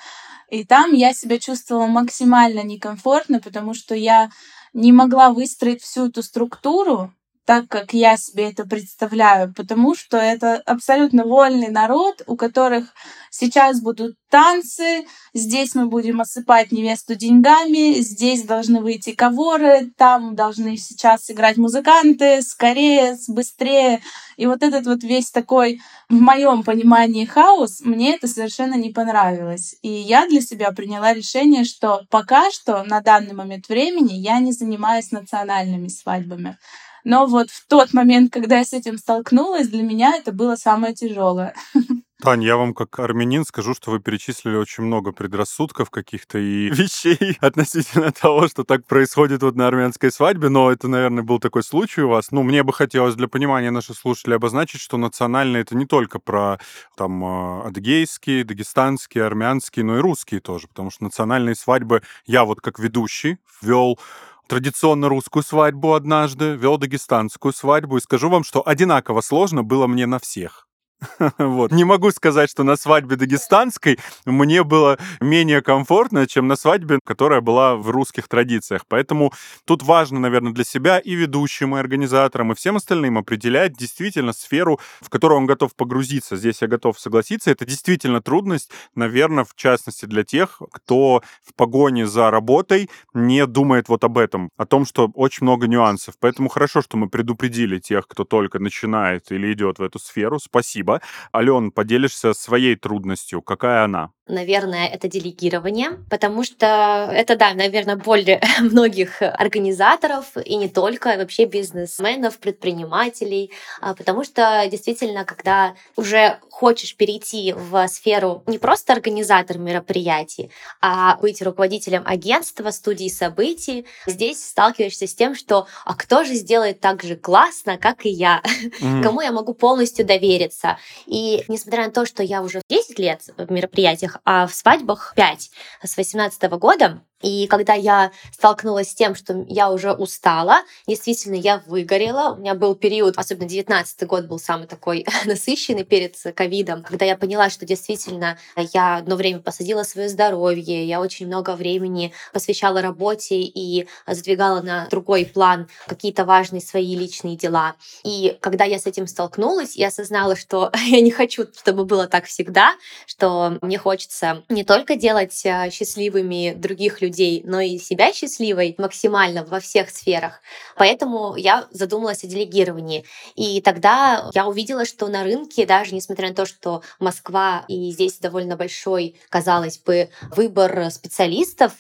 И 0.51 0.65
там 0.65 0.93
я 0.93 1.15
себя 1.15 1.39
чувствовала 1.39 1.87
максимально 1.87 2.63
некомфортно, 2.63 3.41
потому 3.41 3.75
что 3.75 3.95
я 3.95 4.31
не 4.73 4.93
могла 4.93 5.31
выстроить 5.31 5.83
всю 5.83 6.09
эту 6.09 6.23
структуру, 6.23 7.13
так, 7.45 7.69
как 7.69 7.93
я 7.93 8.17
себе 8.17 8.51
это 8.51 8.65
представляю, 8.65 9.53
потому 9.53 9.95
что 9.95 10.17
это 10.17 10.57
абсолютно 10.65 11.25
вольный 11.25 11.69
народ, 11.69 12.23
у 12.27 12.37
которых 12.37 12.87
сейчас 13.31 13.81
будут 13.81 14.17
танцы, 14.31 15.05
здесь 15.35 15.75
мы 15.75 15.87
будем 15.87 16.21
осыпать 16.21 16.73
невесту 16.73 17.15
деньгами, 17.15 18.01
здесь 18.01 18.45
должны 18.45 18.81
выйти 18.81 19.13
коворы, 19.13 19.93
там 19.97 20.35
должны 20.35 20.77
сейчас 20.77 21.31
играть 21.31 21.57
музыканты, 21.57 22.41
скорее, 22.43 23.17
быстрее. 23.29 24.01
И 24.37 24.47
вот 24.47 24.63
этот 24.63 24.87
вот 24.87 25.03
весь 25.03 25.31
такой, 25.31 25.81
в 26.09 26.15
моем 26.15 26.63
понимании, 26.63 27.27
хаос, 27.27 27.81
мне 27.81 28.15
это 28.15 28.27
совершенно 28.27 28.75
не 28.75 28.91
понравилось. 28.91 29.77
И 29.83 29.89
я 29.89 30.27
для 30.27 30.41
себя 30.41 30.73
приняла 30.73 31.13
решение, 31.13 31.65
что 31.65 32.03
пока 32.11 32.51
что 32.51 32.83
на 32.85 33.01
данный 33.01 33.35
момент 33.35 33.69
времени 33.69 34.15
я 34.15 34.39
не 34.39 34.53
занимаюсь 34.53 35.13
национальными 35.13 35.89
свадьбами. 35.89 36.57
Но 37.05 37.27
вот 37.27 37.51
в 37.51 37.67
тот 37.69 37.93
момент, 37.93 38.33
когда 38.33 38.59
я 38.59 38.65
с 38.65 38.73
этим 38.73 38.99
столкнулась, 38.99 39.69
для 39.69 39.83
меня 39.83 40.17
это 40.17 40.33
было 40.33 40.57
самое 40.57 40.95
тяжелое. 40.95 41.55
Тань, 42.25 42.43
я 42.43 42.57
вам 42.57 42.73
как 42.73 42.99
армянин 43.01 43.45
скажу, 43.45 43.75
что 43.75 43.91
вы 43.91 44.01
перечислили 44.01 44.57
очень 44.57 44.85
много 44.85 45.13
предрассудков 45.13 45.91
каких-то 45.91 46.39
и 46.39 46.71
вещей 46.71 47.37
относительно 47.41 48.13
того, 48.13 48.49
что 48.49 48.65
так 48.65 48.87
происходит 48.87 49.43
вот 49.43 49.57
на 49.57 49.67
армянской 49.69 50.11
свадьбе, 50.11 50.49
но 50.49 50.73
это, 50.73 50.89
наверное, 50.89 51.23
был 51.23 51.39
такой 51.39 51.63
случай 51.63 52.01
у 52.01 52.09
вас. 52.09 52.31
Ну, 52.31 52.43
мне 52.43 52.63
бы 52.63 52.73
хотелось 52.73 53.15
для 53.15 53.29
понимания 53.29 53.71
наших 53.71 53.99
слушателей 53.99 54.37
обозначить, 54.37 54.81
что 54.81 54.97
национальные 54.97 55.63
это 55.63 55.77
не 55.77 55.85
только 55.85 56.19
про 56.19 56.59
там 56.97 57.23
а, 57.23 57.67
адыгейские, 57.67 58.45
дагестанские, 58.45 59.25
армянские, 59.25 59.85
но 59.85 59.99
и 59.99 60.01
русские 60.01 60.41
тоже, 60.41 60.67
потому 60.69 60.91
что 60.91 61.05
национальные 61.05 61.57
свадьбы 61.57 62.03
я 62.25 62.47
вот 62.47 62.63
как 62.63 62.79
ведущий 62.79 63.37
ввел 63.61 63.99
традиционно 64.47 65.09
русскую 65.09 65.43
свадьбу 65.43 65.95
однажды, 65.95 66.55
вел 66.55 66.79
дагестанскую 66.79 67.53
свадьбу, 67.53 67.97
и 67.97 68.01
скажу 68.01 68.29
вам, 68.29 68.45
что 68.45 68.67
одинаково 68.67 69.21
сложно 69.21 69.63
было 69.63 69.87
мне 69.87 70.07
на 70.07 70.19
всех. 70.19 70.64
Вот. 71.39 71.73
Не 71.73 71.85
могу 71.85 72.11
сказать, 72.11 72.51
что 72.51 72.63
на 72.63 72.77
свадьбе 72.77 73.17
дагестанской 73.17 73.99
мне 74.25 74.63
было 74.65 74.99
менее 75.21 75.63
комфортно, 75.63 76.27
чем 76.27 76.49
на 76.49 76.57
свадьбе, 76.57 76.99
которая 77.05 77.41
была 77.41 77.77
в 77.77 77.91
русских 77.91 78.29
традициях. 78.29 78.83
Поэтому 78.89 79.33
тут 79.65 79.83
важно, 79.83 80.21
наверное, 80.21 80.53
для 80.53 80.65
себя 80.65 80.99
и 80.99 81.15
ведущим, 81.15 81.77
и 81.77 81.79
организаторам, 81.79 82.53
и 82.53 82.55
всем 82.55 82.77
остальным 82.77 83.19
определять 83.19 83.75
действительно 83.77 84.33
сферу, 84.33 84.81
в 85.01 85.09
которую 85.11 85.39
он 85.39 85.47
готов 85.47 85.75
погрузиться. 85.75 86.37
Здесь 86.37 86.63
я 86.63 86.69
готов 86.69 86.99
согласиться. 86.99 87.51
Это 87.51 87.65
действительно 87.65 88.21
трудность, 88.21 88.71
наверное, 88.95 89.45
в 89.45 89.55
частности 89.55 90.07
для 90.07 90.25
тех, 90.25 90.61
кто 90.73 91.23
в 91.45 91.55
погоне 91.55 92.07
за 92.07 92.31
работой 92.31 92.89
не 93.13 93.47
думает 93.47 93.89
вот 93.89 94.05
об 94.05 94.19
этом, 94.19 94.51
о 94.57 94.67
том, 94.67 94.87
что 94.87 95.11
очень 95.15 95.45
много 95.45 95.67
нюансов. 95.67 96.15
Поэтому 96.21 96.49
хорошо, 96.49 96.83
что 96.83 96.97
мы 96.97 97.09
предупредили 97.09 97.79
тех, 97.79 98.07
кто 98.07 98.25
только 98.25 98.59
начинает 98.59 99.31
или 99.33 99.53
идет 99.53 99.79
в 99.79 99.83
эту 99.83 99.99
сферу. 99.99 100.39
Спасибо. 100.39 100.84
Ален, 101.35 101.71
поделишься 101.71 102.35
своей 102.35 102.77
трудностью. 102.77 103.43
Какая 103.43 103.85
она? 103.85 104.13
Наверное, 104.27 104.87
это 104.87 105.07
делегирование, 105.07 105.99
потому 106.09 106.45
что 106.45 107.11
это, 107.13 107.37
да, 107.37 107.53
наверное, 107.53 107.97
боль 107.97 108.25
многих 108.61 109.21
организаторов 109.21 110.37
и 110.43 110.57
не 110.57 110.71
только, 110.71 111.17
вообще 111.19 111.45
бизнесменов, 111.45 112.39
предпринимателей, 112.39 113.51
а, 113.83 113.95
потому 113.95 114.25
что 114.25 114.67
действительно, 114.71 115.27
когда 115.27 115.75
уже 115.97 116.39
хочешь 116.51 116.97
перейти 116.97 117.53
в 117.53 117.87
сферу 117.89 118.43
не 118.47 118.59
просто 118.59 118.95
организатор 118.95 119.59
мероприятий, 119.59 120.51
а 120.81 121.17
быть 121.17 121.43
руководителем 121.43 122.03
агентства, 122.07 122.71
студии 122.71 123.09
событий, 123.09 123.85
здесь 124.07 124.43
сталкиваешься 124.43 125.07
с 125.07 125.15
тем, 125.15 125.35
что 125.35 125.67
а 125.85 125.95
кто 125.95 126.25
же 126.25 126.33
сделает 126.33 126.81
так 126.81 127.03
же 127.03 127.17
классно, 127.17 127.77
как 127.77 128.07
и 128.07 128.11
я, 128.11 128.43
mm-hmm. 128.43 129.03
кому 129.03 129.21
я 129.21 129.33
могу 129.33 129.53
полностью 129.53 130.07
довериться. 130.07 130.79
И 131.05 131.45
несмотря 131.49 131.85
на 131.85 131.91
то, 131.91 132.07
что 132.07 132.23
я 132.23 132.41
уже 132.41 132.63
10 132.71 132.99
лет 132.99 133.21
в 133.37 133.53
мероприятиях, 133.53 134.14
а 134.25 134.47
в 134.47 134.55
свадьбах 134.55 135.13
5 135.17 135.51
с 135.83 135.97
18 135.97 136.43
года. 136.53 137.03
И 137.23 137.47
когда 137.47 137.75
я 137.75 138.13
столкнулась 138.33 138.91
с 138.91 138.95
тем, 138.95 139.15
что 139.15 139.45
я 139.49 139.71
уже 139.71 139.93
устала, 139.93 140.63
действительно, 140.87 141.37
я 141.37 141.63
выгорела. 141.67 142.35
У 142.35 142.37
меня 142.37 142.55
был 142.55 142.75
период, 142.75 143.17
особенно 143.17 143.49
19 143.49 144.07
год 144.07 144.27
был 144.27 144.39
самый 144.39 144.67
такой 144.67 145.07
насыщенный 145.25 145.85
перед 145.85 146.17
ковидом, 146.35 146.83
когда 146.83 147.05
я 147.05 147.17
поняла, 147.17 147.49
что 147.51 147.65
действительно 147.65 148.39
я 148.75 148.97
одно 148.97 149.17
время 149.17 149.41
посадила 149.41 149.85
свое 149.85 150.09
здоровье, 150.09 150.87
я 150.87 151.01
очень 151.01 151.27
много 151.27 151.57
времени 151.57 152.13
посвящала 152.33 152.83
работе 152.83 153.41
и 153.41 153.87
задвигала 154.07 154.61
на 154.61 154.87
другой 154.89 155.25
план 155.25 155.69
какие-то 155.87 156.25
важные 156.25 156.61
свои 156.61 156.95
личные 156.95 157.37
дела. 157.37 157.75
И 158.05 158.37
когда 158.41 158.65
я 158.65 158.79
с 158.79 158.87
этим 158.87 159.07
столкнулась, 159.07 159.77
я 159.77 159.89
осознала, 159.89 160.37
что 160.37 160.71
я 160.87 161.01
не 161.01 161.11
хочу, 161.11 161.47
чтобы 161.57 161.85
было 161.85 162.07
так 162.07 162.27
всегда, 162.27 162.75
что 163.07 163.59
мне 163.63 163.79
хочется 163.79 164.43
не 164.49 164.65
только 164.65 164.97
делать 164.97 165.41
э, 165.45 165.71
счастливыми 165.71 166.53
других 166.55 167.01
людей, 167.01 167.04
людей, 167.05 167.43
но 167.45 167.61
и 167.61 167.79
себя 167.79 168.13
счастливой 168.13 168.75
максимально 168.79 169.45
во 169.45 169.61
всех 169.61 169.91
сферах. 169.91 170.41
Поэтому 170.77 171.37
я 171.37 171.67
задумалась 171.71 172.25
о 172.25 172.27
делегировании. 172.27 173.05
И 173.35 173.61
тогда 173.61 174.31
я 174.35 174.47
увидела, 174.47 174.85
что 174.85 175.09
на 175.09 175.25
рынке, 175.25 175.67
даже 175.67 175.95
несмотря 175.95 176.29
на 176.29 176.35
то, 176.35 176.47
что 176.47 176.83
Москва 176.99 177.65
и 177.69 177.91
здесь 177.91 178.19
довольно 178.19 178.57
большой, 178.57 179.17
казалось 179.29 179.79
бы, 179.79 180.09
выбор 180.31 180.91
специалистов, 180.91 181.73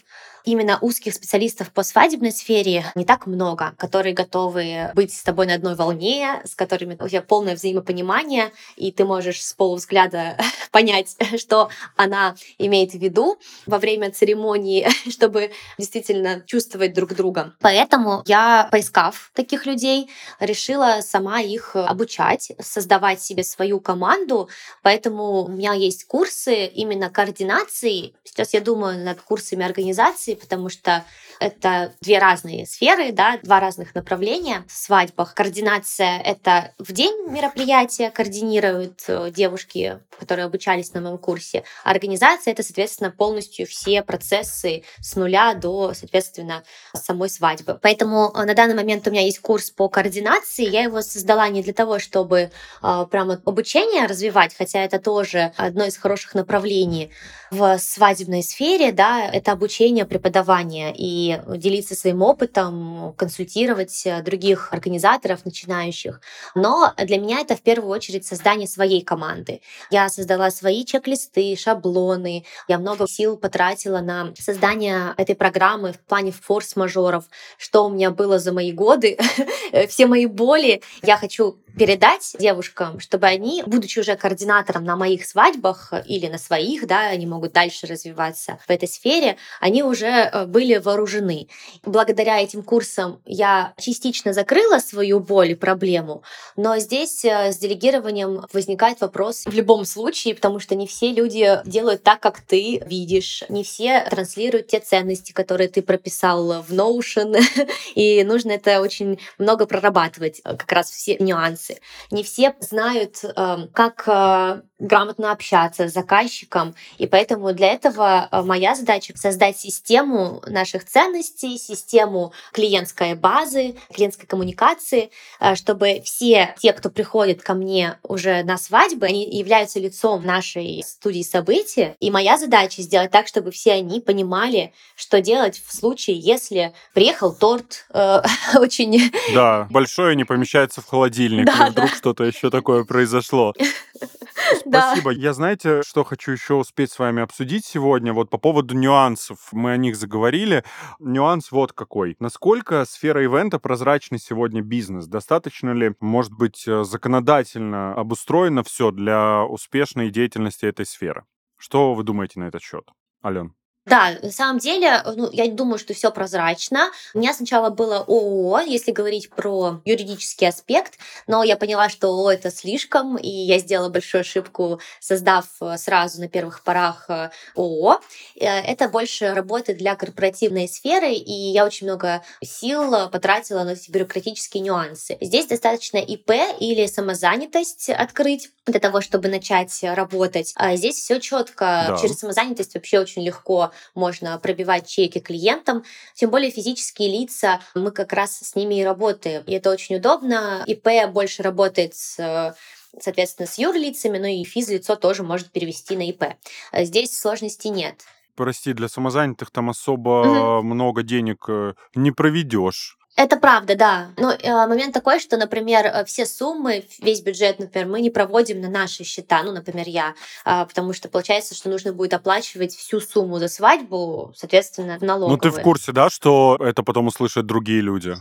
именно 0.44 0.78
узких 0.80 1.14
специалистов 1.14 1.70
по 1.72 1.82
свадебной 1.82 2.32
сфере 2.32 2.84
не 2.94 3.04
так 3.04 3.26
много, 3.26 3.74
которые 3.78 4.14
готовы 4.14 4.90
быть 4.94 5.12
с 5.12 5.22
тобой 5.22 5.46
на 5.46 5.54
одной 5.54 5.74
волне, 5.74 6.42
с 6.44 6.54
которыми 6.54 6.96
у 7.00 7.08
тебя 7.08 7.22
полное 7.22 7.54
взаимопонимание, 7.54 8.52
и 8.76 8.92
ты 8.92 9.04
можешь 9.04 9.44
с 9.44 9.54
полувзгляда 9.54 10.36
понять, 10.70 11.16
что 11.38 11.70
она 11.96 12.36
имеет 12.58 12.92
в 12.92 12.98
виду 12.98 13.38
во 13.66 13.78
время 13.78 14.10
церемонии, 14.10 14.86
чтобы 15.10 15.52
действительно 15.78 16.42
чувствовать 16.46 16.92
друг 16.92 17.14
друга. 17.14 17.54
Поэтому 17.60 18.22
я, 18.26 18.68
поискав 18.70 19.30
таких 19.34 19.66
людей, 19.66 20.10
решила 20.40 20.98
сама 21.00 21.40
их 21.40 21.74
обучать, 21.74 22.52
создавать 22.60 23.22
себе 23.22 23.44
свою 23.44 23.80
команду. 23.80 24.48
Поэтому 24.82 25.44
у 25.44 25.48
меня 25.48 25.72
есть 25.72 26.04
курсы 26.04 26.66
именно 26.66 27.10
координации. 27.10 28.14
Сейчас 28.24 28.52
я 28.54 28.60
думаю 28.60 29.02
над 29.04 29.20
курсами 29.20 29.64
организации, 29.64 30.33
организации, 30.34 30.40
потому 30.40 30.68
что 30.68 31.04
это 31.40 31.92
две 32.00 32.18
разные 32.18 32.66
сферы, 32.66 33.12
да, 33.12 33.38
два 33.42 33.60
разных 33.60 33.94
направления 33.94 34.64
в 34.68 34.72
свадьбах. 34.72 35.34
Координация— 35.34 36.18
это 36.24 36.72
в 36.78 36.92
день 36.92 37.28
мероприятия 37.28 38.10
координируют 38.10 39.02
э, 39.08 39.30
девушки, 39.34 39.98
которые 40.18 40.46
обучались 40.46 40.94
на 40.94 41.00
моем 41.00 41.18
курсе. 41.18 41.64
А 41.82 41.90
организация— 41.90 42.52
это, 42.54 42.62
соответственно, 42.62 43.10
полностью 43.10 43.66
все 43.66 44.02
процессы 44.02 44.84
с 45.00 45.16
нуля 45.16 45.54
до, 45.54 45.92
соответственно, 45.94 46.62
самой 46.94 47.28
свадьбы. 47.28 47.78
Поэтому 47.82 48.30
э, 48.34 48.44
на 48.44 48.54
данный 48.54 48.74
момент 48.74 49.06
у 49.08 49.10
меня 49.10 49.22
есть 49.22 49.40
курс 49.40 49.70
по 49.70 49.88
координации. 49.88 50.68
Я 50.68 50.82
его 50.82 51.02
создала 51.02 51.48
не 51.48 51.62
для 51.62 51.72
того, 51.72 51.98
чтобы 51.98 52.50
э, 52.82 53.06
прямо 53.10 53.40
обучение 53.44 54.06
развивать, 54.06 54.54
хотя 54.56 54.84
это 54.84 54.98
тоже 54.98 55.52
одно 55.56 55.84
из 55.84 55.96
хороших 55.96 56.34
направлений 56.34 57.10
в 57.50 57.78
свадебной 57.78 58.42
сфере, 58.42 58.92
да, 58.92 59.26
это 59.26 59.52
обучение, 59.52 60.04
преподавание 60.24 60.94
и 60.96 61.38
делиться 61.58 61.94
своим 61.94 62.22
опытом, 62.22 63.14
консультировать 63.18 64.06
других 64.22 64.72
организаторов, 64.72 65.44
начинающих. 65.44 66.20
Но 66.54 66.94
для 66.96 67.18
меня 67.18 67.40
это 67.40 67.56
в 67.56 67.60
первую 67.60 67.90
очередь 67.90 68.24
создание 68.24 68.66
своей 68.66 69.02
команды. 69.02 69.60
Я 69.90 70.08
создала 70.08 70.50
свои 70.50 70.86
чек-листы, 70.86 71.54
шаблоны, 71.56 72.46
я 72.68 72.78
много 72.78 73.06
сил 73.06 73.36
потратила 73.36 74.00
на 74.00 74.32
создание 74.38 75.12
этой 75.18 75.34
программы 75.34 75.92
в 75.92 76.00
плане 76.00 76.32
форс-мажоров, 76.32 77.24
что 77.58 77.84
у 77.84 77.90
меня 77.90 78.10
было 78.10 78.38
за 78.38 78.52
мои 78.52 78.72
годы, 78.72 79.18
все 79.88 80.06
мои 80.06 80.24
боли. 80.24 80.80
Я 81.02 81.18
хочу 81.18 81.58
передать 81.76 82.36
девушкам, 82.38 83.00
чтобы 83.00 83.26
они, 83.26 83.62
будучи 83.66 83.98
уже 83.98 84.16
координатором 84.16 84.84
на 84.84 84.96
моих 84.96 85.26
свадьбах 85.26 85.92
или 86.06 86.28
на 86.28 86.38
своих, 86.38 86.86
да, 86.86 87.08
они 87.08 87.26
могут 87.26 87.52
дальше 87.52 87.86
развиваться 87.86 88.58
в 88.66 88.70
этой 88.70 88.88
сфере, 88.88 89.36
они 89.60 89.82
уже 89.82 90.06
э, 90.06 90.46
были 90.46 90.76
вооружены. 90.76 91.48
Благодаря 91.84 92.40
этим 92.40 92.62
курсам 92.62 93.20
я 93.24 93.74
частично 93.78 94.32
закрыла 94.32 94.78
свою 94.78 95.20
боль 95.20 95.52
и 95.52 95.54
проблему, 95.54 96.22
но 96.56 96.78
здесь 96.78 97.24
э, 97.24 97.52
с 97.52 97.58
делегированием 97.58 98.46
возникает 98.52 99.00
вопрос 99.00 99.44
в 99.44 99.52
любом 99.52 99.84
случае, 99.84 100.34
потому 100.34 100.60
что 100.60 100.74
не 100.74 100.86
все 100.86 101.12
люди 101.12 101.60
делают 101.64 102.02
так, 102.02 102.20
как 102.20 102.40
ты 102.40 102.82
видишь, 102.86 103.42
не 103.48 103.64
все 103.64 104.06
транслируют 104.10 104.68
те 104.68 104.80
ценности, 104.80 105.32
которые 105.32 105.68
ты 105.68 105.82
прописал 105.82 106.62
в 106.62 106.72
Notion, 106.72 107.36
и 107.94 108.22
нужно 108.24 108.52
это 108.52 108.80
очень 108.80 109.18
много 109.38 109.66
прорабатывать, 109.66 110.40
э, 110.44 110.56
как 110.56 110.70
раз 110.70 110.90
все 110.90 111.16
нюансы 111.18 111.63
нюансы. 111.64 111.80
Не 112.10 112.22
все 112.22 112.54
знают, 112.60 113.24
эм, 113.24 113.68
как 113.72 114.04
э, 114.06 114.62
грамотно 114.78 115.32
общаться 115.32 115.88
с 115.88 115.92
заказчиком, 115.92 116.74
и 116.98 117.06
поэтому 117.06 117.52
для 117.52 117.72
этого 117.72 118.28
э, 118.30 118.42
моя 118.42 118.74
задача 118.74 119.16
создать 119.16 119.58
систему 119.58 120.42
наших 120.46 120.84
ценностей, 120.84 121.58
систему 121.58 122.32
клиентской 122.52 123.14
базы, 123.14 123.76
клиентской 123.92 124.26
коммуникации, 124.26 125.10
э, 125.40 125.54
чтобы 125.54 126.02
все 126.04 126.54
те, 126.58 126.72
кто 126.72 126.90
приходит 126.90 127.42
ко 127.42 127.54
мне 127.54 127.98
уже 128.02 128.42
на 128.44 128.58
свадьбы, 128.58 129.06
они 129.06 129.28
являются 129.36 129.80
лицом 129.80 130.24
нашей 130.24 130.82
студии 130.86 131.22
событий, 131.22 131.94
и 132.00 132.10
моя 132.10 132.36
задача 132.38 132.82
сделать 132.82 133.10
так, 133.10 133.28
чтобы 133.28 133.50
все 133.50 133.72
они 133.72 134.00
понимали, 134.00 134.72
что 134.96 135.20
делать 135.20 135.60
в 135.64 135.74
случае, 135.74 136.18
если 136.18 136.72
приехал 136.92 137.34
торт 137.34 137.86
э, 137.92 138.22
очень... 138.56 139.10
Да, 139.34 139.66
большое 139.70 140.16
не 140.16 140.24
помещается 140.24 140.80
в 140.80 140.86
холодильник, 140.86 141.46
да, 141.46 141.53
вдруг 141.70 141.90
да. 141.90 141.96
что-то 141.96 142.24
еще 142.24 142.50
такое 142.50 142.84
произошло. 142.84 143.54
Спасибо. 144.60 145.10
Я 145.10 145.32
знаете, 145.32 145.82
что 145.82 146.04
хочу 146.04 146.32
еще 146.32 146.54
успеть 146.54 146.90
с 146.90 146.98
вами 146.98 147.22
обсудить 147.22 147.64
сегодня? 147.64 148.12
Вот 148.12 148.30
по 148.30 148.38
поводу 148.38 148.74
нюансов. 148.74 149.48
Мы 149.52 149.72
о 149.72 149.76
них 149.76 149.96
заговорили. 149.96 150.64
Нюанс 150.98 151.50
вот 151.50 151.72
какой. 151.72 152.16
Насколько 152.20 152.84
сфера 152.84 153.22
ивента 153.22 153.58
прозрачный 153.58 154.18
сегодня 154.18 154.62
бизнес? 154.62 155.06
Достаточно 155.06 155.70
ли, 155.70 155.94
может 156.00 156.32
быть, 156.32 156.64
э, 156.66 156.84
законодательно 156.84 157.94
обустроено 157.94 158.62
все 158.62 158.90
для 158.90 159.44
успешной 159.44 160.10
деятельности 160.10 160.66
этой 160.66 160.86
сферы? 160.86 161.24
Что 161.56 161.94
вы 161.94 162.02
думаете 162.02 162.40
на 162.40 162.44
этот 162.44 162.62
счет, 162.62 162.90
Ален? 163.24 163.54
Да, 163.86 164.12
на 164.22 164.30
самом 164.30 164.58
деле, 164.58 165.02
ну, 165.14 165.30
я 165.30 165.46
думаю, 165.48 165.78
что 165.78 165.92
все 165.92 166.10
прозрачно. 166.10 166.90
У 167.12 167.18
меня 167.18 167.34
сначала 167.34 167.68
было 167.68 167.98
ООО, 167.98 168.60
если 168.60 168.92
говорить 168.92 169.28
про 169.28 169.82
юридический 169.84 170.48
аспект, 170.48 170.94
но 171.26 171.42
я 171.42 171.56
поняла, 171.56 171.90
что 171.90 172.08
ООО 172.08 172.32
это 172.32 172.50
слишком, 172.50 173.16
и 173.16 173.28
я 173.28 173.58
сделала 173.58 173.90
большую 173.90 174.22
ошибку, 174.22 174.80
создав 175.00 175.44
э, 175.60 175.76
сразу 175.76 176.20
на 176.20 176.28
первых 176.28 176.62
порах 176.62 177.04
э, 177.08 177.30
ООО. 177.56 178.00
Э, 178.36 178.46
это 178.46 178.88
больше 178.88 179.34
работает 179.34 179.78
для 179.78 179.96
корпоративной 179.96 180.66
сферы, 180.66 181.12
и 181.12 181.32
я 181.32 181.66
очень 181.66 181.86
много 181.86 182.22
сил 182.42 183.10
потратила 183.10 183.64
на 183.64 183.72
эти 183.72 183.90
бюрократические 183.90 184.62
нюансы. 184.62 185.18
Здесь 185.20 185.46
достаточно 185.46 185.98
ИП 185.98 186.30
или 186.58 186.86
самозанятость 186.86 187.90
открыть 187.90 188.50
для 188.64 188.80
того, 188.80 189.02
чтобы 189.02 189.28
начать 189.28 189.78
работать. 189.82 190.52
А 190.56 190.74
здесь 190.76 190.96
все 190.96 191.20
четко. 191.20 191.84
Да. 191.88 191.98
Через 192.00 192.18
самозанятость 192.20 192.74
вообще 192.74 192.98
очень 192.98 193.22
легко 193.22 193.72
можно 193.94 194.38
пробивать 194.38 194.88
чеки 194.88 195.20
клиентам. 195.20 195.84
Тем 196.14 196.30
более 196.30 196.50
физические 196.50 197.10
лица, 197.10 197.60
мы 197.74 197.90
как 197.90 198.12
раз 198.12 198.38
с 198.38 198.54
ними 198.54 198.80
и 198.80 198.84
работаем. 198.84 199.42
И 199.46 199.52
это 199.52 199.70
очень 199.70 199.96
удобно. 199.96 200.62
ИП 200.66 200.88
больше 201.12 201.42
работает 201.42 201.94
с 201.94 202.54
соответственно, 203.00 203.48
с 203.48 203.58
юрлицами, 203.58 204.18
но 204.18 204.26
и 204.28 204.44
физлицо 204.44 204.94
тоже 204.94 205.24
может 205.24 205.50
перевести 205.50 205.96
на 205.96 206.08
ИП. 206.08 206.24
Здесь 206.72 207.18
сложностей 207.18 207.70
нет. 207.70 208.04
Прости, 208.36 208.72
для 208.72 208.88
самозанятых 208.88 209.50
там 209.50 209.70
особо 209.70 210.58
угу. 210.58 210.66
много 210.66 211.02
денег 211.02 211.44
э, 211.48 211.74
не 211.94 212.10
проведешь. 212.10 212.98
Это 213.16 213.36
правда, 213.36 213.76
да. 213.76 214.08
Но 214.16 214.32
э, 214.32 214.66
момент 214.66 214.92
такой, 214.92 215.20
что, 215.20 215.36
например, 215.36 215.86
э, 215.86 216.04
все 216.04 216.26
суммы, 216.26 216.84
весь 216.98 217.20
бюджет, 217.20 217.60
например, 217.60 217.86
мы 217.86 218.00
не 218.00 218.10
проводим 218.10 218.60
на 218.60 218.68
наши 218.68 219.04
счета, 219.04 219.44
ну, 219.44 219.52
например, 219.52 219.86
я, 219.86 220.14
э, 220.44 220.66
потому 220.66 220.92
что 220.92 221.08
получается, 221.08 221.54
что 221.54 221.68
нужно 221.68 221.92
будет 221.92 222.12
оплачивать 222.12 222.74
всю 222.74 223.00
сумму 223.00 223.38
за 223.38 223.46
свадьбу, 223.46 224.32
соответственно, 224.34 224.98
в 224.98 225.02
налоговые. 225.02 225.36
Ну, 225.36 225.38
ты 225.38 225.50
в 225.50 225.62
курсе, 225.62 225.92
да, 225.92 226.10
что 226.10 226.56
это 226.58 226.82
потом 226.82 227.06
услышат 227.06 227.46
другие 227.46 227.82
люди? 227.82 228.16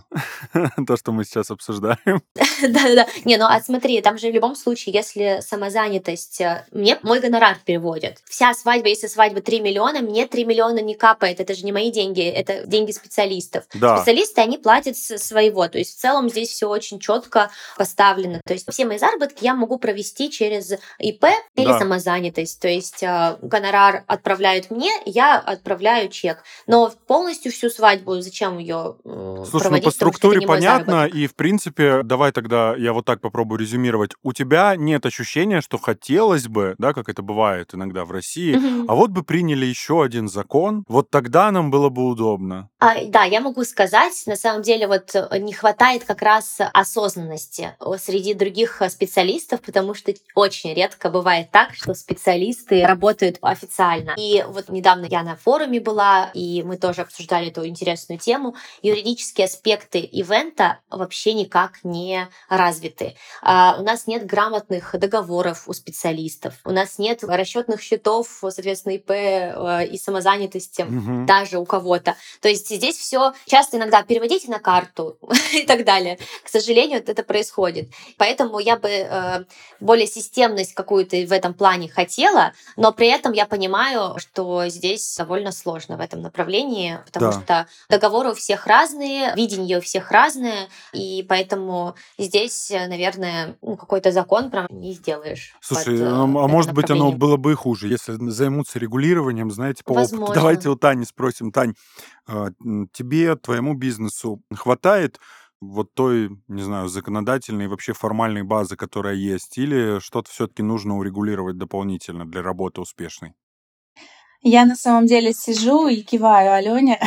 То, 0.87 0.95
что 0.95 1.11
мы 1.11 1.25
сейчас 1.25 1.49
обсуждаем. 1.49 2.21
Да-да-да. 2.61 3.07
Не, 3.25 3.37
ну, 3.37 3.45
а 3.45 3.59
смотри, 3.61 3.99
там 4.01 4.19
же 4.19 4.29
в 4.29 4.33
любом 4.33 4.55
случае, 4.55 4.93
если 4.93 5.39
самозанятость, 5.41 6.39
э, 6.39 6.67
мне 6.71 6.99
мой 7.01 7.19
гонорар 7.19 7.57
переводят. 7.65 8.19
Вся 8.25 8.53
свадьба, 8.53 8.89
если 8.89 9.07
свадьба 9.07 9.41
3 9.41 9.59
миллиона, 9.59 10.01
мне 10.01 10.27
3 10.27 10.45
миллиона 10.45 10.79
не 10.79 10.93
капает, 10.93 11.39
это 11.39 11.55
же 11.55 11.65
не 11.65 11.71
мои 11.71 11.91
деньги, 11.91 12.21
это 12.21 12.67
деньги 12.67 12.91
специалистов. 12.91 13.63
Специалисты, 13.71 14.41
они 14.41 14.59
платят 14.59 14.82
платит 14.83 14.97
своего. 14.97 15.67
То 15.67 15.77
есть 15.77 15.97
в 15.97 16.01
целом 16.01 16.29
здесь 16.29 16.49
все 16.49 16.67
очень 16.67 16.99
четко 16.99 17.49
поставлено. 17.77 18.41
То 18.45 18.53
есть 18.53 18.69
все 18.69 18.85
мои 18.85 18.97
заработки 18.97 19.43
я 19.43 19.55
могу 19.55 19.77
провести 19.77 20.29
через 20.29 20.73
ИП 20.99 21.25
или 21.55 21.67
да. 21.67 21.79
самозанятость. 21.79 22.59
То 22.59 22.67
есть 22.67 23.03
э, 23.03 23.37
гонорар 23.41 24.03
отправляют 24.07 24.71
мне, 24.71 24.91
я 25.05 25.39
отправляю 25.39 26.09
чек. 26.09 26.43
Но 26.67 26.91
полностью 27.07 27.51
всю 27.51 27.69
свадьбу 27.69 28.19
зачем 28.21 28.57
ее 28.57 28.95
э, 29.03 29.43
Слушай, 29.49 29.63
проводить? 29.63 29.85
ну 29.85 29.91
по 29.91 29.95
структуре 29.95 30.41
понятно, 30.45 31.05
и 31.05 31.27
в 31.27 31.35
принципе, 31.35 32.03
давай 32.03 32.31
тогда 32.31 32.75
я 32.75 32.93
вот 32.93 33.05
так 33.05 33.21
попробую 33.21 33.59
резюмировать. 33.59 34.11
У 34.23 34.33
тебя 34.33 34.75
нет 34.75 35.05
ощущения, 35.05 35.61
что 35.61 35.77
хотелось 35.77 36.47
бы, 36.47 36.75
да, 36.77 36.93
как 36.93 37.09
это 37.09 37.21
бывает 37.21 37.73
иногда 37.73 38.05
в 38.05 38.11
России, 38.11 38.55
угу. 38.55 38.91
а 38.91 38.95
вот 38.95 39.11
бы 39.11 39.23
приняли 39.23 39.65
еще 39.65 40.03
один 40.03 40.27
закон, 40.27 40.83
вот 40.87 41.09
тогда 41.09 41.51
нам 41.51 41.71
было 41.71 41.89
бы 41.89 42.05
удобно. 42.05 42.69
А, 42.79 42.95
да, 43.05 43.23
я 43.23 43.41
могу 43.41 43.63
сказать, 43.63 44.23
на 44.25 44.35
самом 44.35 44.61
деле 44.61 44.72
деле 44.73 44.87
вот 44.87 45.15
э, 45.15 45.37
не 45.39 45.53
хватает 45.53 46.03
как 46.03 46.21
раз 46.21 46.59
осознанности 46.73 47.75
среди 47.97 48.33
других 48.33 48.81
э, 48.81 48.89
специалистов, 48.89 49.61
потому 49.61 49.93
что 49.93 50.13
очень 50.35 50.73
редко 50.73 51.09
бывает 51.09 51.51
так, 51.51 51.73
что 51.73 51.93
специалисты 51.93 52.85
работают 52.85 53.37
официально. 53.41 54.13
И 54.17 54.43
вот 54.47 54.69
недавно 54.69 55.05
я 55.05 55.23
на 55.23 55.35
форуме 55.35 55.79
была, 55.79 56.31
и 56.33 56.63
мы 56.63 56.77
тоже 56.77 57.01
обсуждали 57.01 57.49
эту 57.49 57.65
интересную 57.67 58.19
тему. 58.19 58.55
Юридические 58.81 59.45
аспекты 59.45 59.99
ивента 59.99 60.79
вообще 60.89 61.33
никак 61.33 61.83
не 61.83 62.27
развиты. 62.49 63.15
А, 63.41 63.77
у 63.79 63.83
нас 63.83 64.07
нет 64.07 64.25
грамотных 64.25 64.95
договоров 64.97 65.67
у 65.67 65.73
специалистов, 65.73 66.55
у 66.65 66.71
нас 66.71 66.97
нет 66.97 67.23
расчетных 67.23 67.81
счетов, 67.81 68.27
соответственно, 68.41 68.93
ИП 68.93 69.11
э, 69.11 69.87
и 69.87 69.97
самозанятости 69.97 70.81
угу. 70.81 71.25
даже 71.25 71.59
у 71.59 71.65
кого-то. 71.65 72.15
То 72.41 72.49
есть 72.49 72.69
здесь 72.69 72.97
все 72.97 73.33
часто 73.45 73.77
иногда 73.77 74.03
переводите 74.03 74.49
на 74.49 74.59
карту 74.63 75.17
и 75.53 75.63
так 75.65 75.85
далее. 75.85 76.17
К 76.43 76.49
сожалению, 76.49 76.99
вот 76.99 77.09
это 77.09 77.21
происходит. 77.21 77.91
Поэтому 78.17 78.57
я 78.59 78.77
бы 78.77 78.89
э, 78.89 79.43
более 79.79 80.07
системность 80.07 80.73
какую-то 80.73 81.17
в 81.17 81.31
этом 81.31 81.53
плане 81.53 81.89
хотела, 81.89 82.53
но 82.77 82.91
при 82.91 83.07
этом 83.07 83.33
я 83.33 83.45
понимаю, 83.45 84.17
что 84.17 84.67
здесь 84.67 85.15
довольно 85.17 85.51
сложно 85.51 85.97
в 85.97 85.99
этом 85.99 86.21
направлении, 86.21 86.99
потому 87.05 87.31
да. 87.31 87.41
что 87.41 87.67
договоры 87.89 88.31
у 88.31 88.33
всех 88.33 88.65
разные, 88.65 89.33
видение 89.35 89.77
у 89.77 89.81
всех 89.81 90.09
разное, 90.11 90.69
и 90.93 91.25
поэтому 91.27 91.95
здесь, 92.17 92.71
наверное, 92.71 93.55
ну, 93.61 93.75
какой-то 93.75 94.11
закон 94.11 94.49
прям 94.49 94.67
не 94.69 94.93
сделаешь. 94.93 95.55
Слушай, 95.61 95.99
под, 95.99 96.09
ну, 96.09 96.39
а 96.39 96.47
может 96.47 96.73
быть 96.73 96.89
оно 96.89 97.11
было 97.11 97.37
бы 97.37 97.51
и 97.51 97.55
хуже, 97.55 97.87
если 97.87 98.15
займутся 98.29 98.79
регулированием, 98.79 99.51
знаете, 99.51 99.83
по 99.83 99.93
Возможно. 99.93 100.25
опыту. 100.25 100.39
Давайте 100.39 100.69
у 100.69 100.75
Тани 100.75 101.05
спросим. 101.05 101.51
Тань, 101.51 101.73
а, 102.25 102.47
тебе, 102.93 103.35
твоему 103.35 103.73
бизнесу 103.73 104.41
хватает 104.55 105.19
вот 105.61 105.93
той, 105.93 106.29
не 106.47 106.61
знаю, 106.63 106.87
законодательной, 106.89 107.67
вообще 107.67 107.93
формальной 107.93 108.43
базы, 108.43 108.75
которая 108.75 109.15
есть, 109.15 109.57
или 109.57 109.99
что-то 109.99 110.29
все-таки 110.31 110.63
нужно 110.63 110.97
урегулировать 110.97 111.57
дополнительно 111.57 112.25
для 112.29 112.41
работы 112.41 112.81
успешной? 112.81 113.33
Я 114.43 114.65
на 114.65 114.75
самом 114.75 115.05
деле 115.05 115.33
сижу 115.33 115.87
и 115.87 116.01
киваю 116.01 116.53
Алене, 116.53 116.99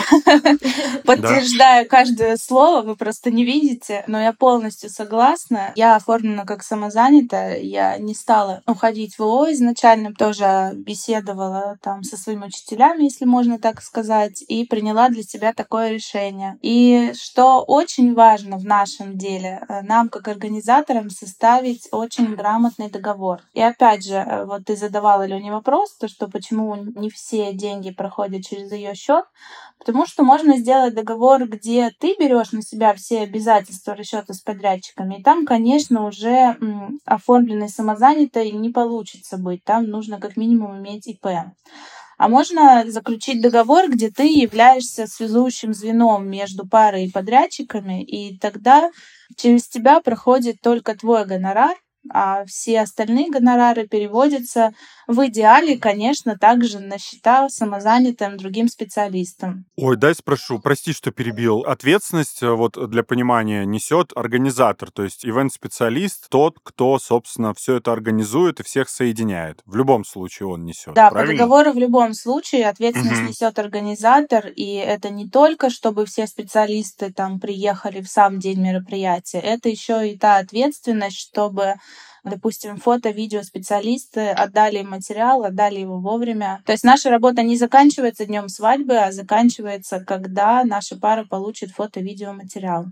подтверждаю 1.05 1.87
каждое 1.87 2.39
слово, 2.39 2.81
вы 2.81 2.97
просто 2.97 3.31
не 3.31 3.45
видите, 3.45 4.05
но 4.07 4.19
я 4.19 4.33
полностью 4.33 4.89
согласна. 4.89 5.73
Я 5.77 5.97
оформлена 5.97 6.47
как 6.47 6.63
самозанятая, 6.63 7.59
я 7.61 7.99
не 7.99 8.15
стала 8.15 8.63
уходить 8.67 9.19
в 9.19 9.23
ООО 9.23 9.53
изначально, 9.53 10.15
тоже 10.15 10.73
беседовала 10.75 11.77
там 11.83 12.03
со 12.05 12.17
своими 12.17 12.47
учителями, 12.47 13.05
если 13.05 13.27
можно 13.27 13.59
так 13.59 13.83
сказать, 13.83 14.43
и 14.49 14.65
приняла 14.65 15.11
для 15.11 15.23
себя 15.23 15.53
такое 15.53 15.91
решение. 15.91 16.59
И 16.63 17.13
что 17.15 17.63
очень 17.63 18.15
важно 18.15 18.57
в 18.57 18.65
нашем 18.65 19.19
деле, 19.19 19.63
э, 19.69 19.83
нам 19.83 20.09
как 20.09 20.27
организаторам 20.29 21.11
составить 21.11 21.89
очень 21.93 22.35
грамотный 22.35 22.91
договор. 22.91 23.43
И 23.53 23.61
опять 23.61 24.07
же, 24.07 24.15
э, 24.15 24.47
вот 24.47 24.65
ты 24.65 24.75
задавала 24.75 25.27
Лене 25.27 25.53
вопрос, 25.53 25.95
то 25.99 26.09
что 26.09 26.29
почему 26.29 26.75
не 26.77 27.11
все 27.11 27.26
все 27.27 27.53
деньги 27.53 27.91
проходят 27.91 28.45
через 28.45 28.71
ее 28.71 28.95
счет, 28.95 29.25
потому 29.79 30.07
что 30.07 30.23
можно 30.23 30.57
сделать 30.57 30.95
договор, 30.95 31.49
где 31.49 31.91
ты 31.99 32.15
берешь 32.19 32.53
на 32.53 32.63
себя 32.63 32.95
все 32.95 33.23
обязательства 33.23 33.97
расчета 33.97 34.33
с 34.33 34.41
подрядчиками, 34.41 35.17
и 35.17 35.23
там, 35.23 35.45
конечно, 35.45 36.07
уже 36.07 36.57
оформленный 37.05 37.69
самозанятый 37.69 38.53
не 38.53 38.71
получится 38.71 39.39
быть, 39.39 39.65
там 39.65 39.87
нужно 39.87 40.21
как 40.21 40.37
минимум 40.37 40.79
иметь 40.79 41.09
ИП. 41.09 41.27
А 42.19 42.29
можно 42.29 42.85
заключить 42.87 43.43
договор, 43.43 43.91
где 43.91 44.11
ты 44.11 44.27
являешься 44.27 45.07
связующим 45.07 45.75
звеном 45.75 46.27
между 46.31 46.67
парой 46.67 47.07
и 47.07 47.11
подрядчиками, 47.11 48.03
и 48.03 48.39
тогда 48.39 48.91
через 49.37 49.69
тебя 49.69 50.01
проходит 50.01 50.61
только 50.63 50.97
твой 50.97 51.27
гонорар, 51.27 51.77
а 52.13 52.45
все 52.47 52.81
остальные 52.81 53.31
гонорары 53.31 53.87
переводятся 53.87 54.73
в 55.07 55.25
идеале, 55.29 55.79
конечно, 55.79 56.37
также 56.37 56.81
на 56.81 56.99
счета 56.99 57.49
самозанятым 57.49 58.37
другим 58.37 58.69
специалистам. 58.69 59.65
Ой, 59.77 59.97
дай 59.97 60.15
спрошу, 60.15 60.59
прости, 60.59 60.93
что 60.93 61.13
перебил. 61.13 61.61
Ответственность, 61.61 62.43
э, 62.43 62.51
вот 62.51 62.77
для 62.91 63.03
понимания, 63.05 63.65
несет 63.65 64.13
организатор, 64.17 64.91
то 64.91 65.05
есть 65.05 65.25
ивент-специалист, 65.25 66.29
тот, 66.29 66.59
кто, 66.63 66.99
собственно, 66.99 67.55
все 67.55 67.77
это 67.77 67.93
организует 67.93 68.61
и 68.61 68.65
всех 68.65 68.89
соединяет. 68.89 69.63
В 69.65 69.77
любом 69.77 70.05
случае 70.05 70.49
он 70.49 70.65
несет. 70.65 70.95
Да, 70.95 71.11
правильно? 71.11 71.33
по 71.33 71.39
договору 71.39 71.73
в 71.73 71.79
любом 71.79 72.15
случае 72.15 72.69
ответственность 72.69 73.21
угу. 73.21 73.29
несет 73.29 73.59
организатор, 73.59 74.49
и 74.49 74.75
это 74.75 75.11
не 75.11 75.29
только, 75.29 75.71
чтобы 75.71 76.07
все 76.07 76.27
специалисты 76.27 77.13
там 77.13 77.39
приехали 77.39 78.01
в 78.01 78.09
сам 78.09 78.39
день 78.39 78.61
мероприятия, 78.61 79.39
это 79.39 79.69
еще 79.69 80.11
и 80.11 80.19
та 80.19 80.39
ответственность, 80.39 81.19
чтобы 81.19 81.75
допустим, 82.25 82.77
фото-видео 82.77 83.43
специалисты 83.43 84.29
отдали 84.29 84.83
материал, 84.83 85.45
отдали 85.45 85.81
его 85.81 85.99
вовремя. 86.01 86.63
То 86.67 86.73
есть 86.73 86.85
наша 86.85 87.11
работа 87.11 87.43
не 87.43 87.57
заканчивается 87.57 88.27
днем 88.27 88.49
свадьбы, 88.49 88.97
а 88.97 89.13
заканчивается, 89.13 90.01
когда 90.01 90.65
наша 90.65 90.97
пара 90.97 91.25
получит 91.25 91.71
фото-видео 91.71 92.33
материал. 92.33 92.87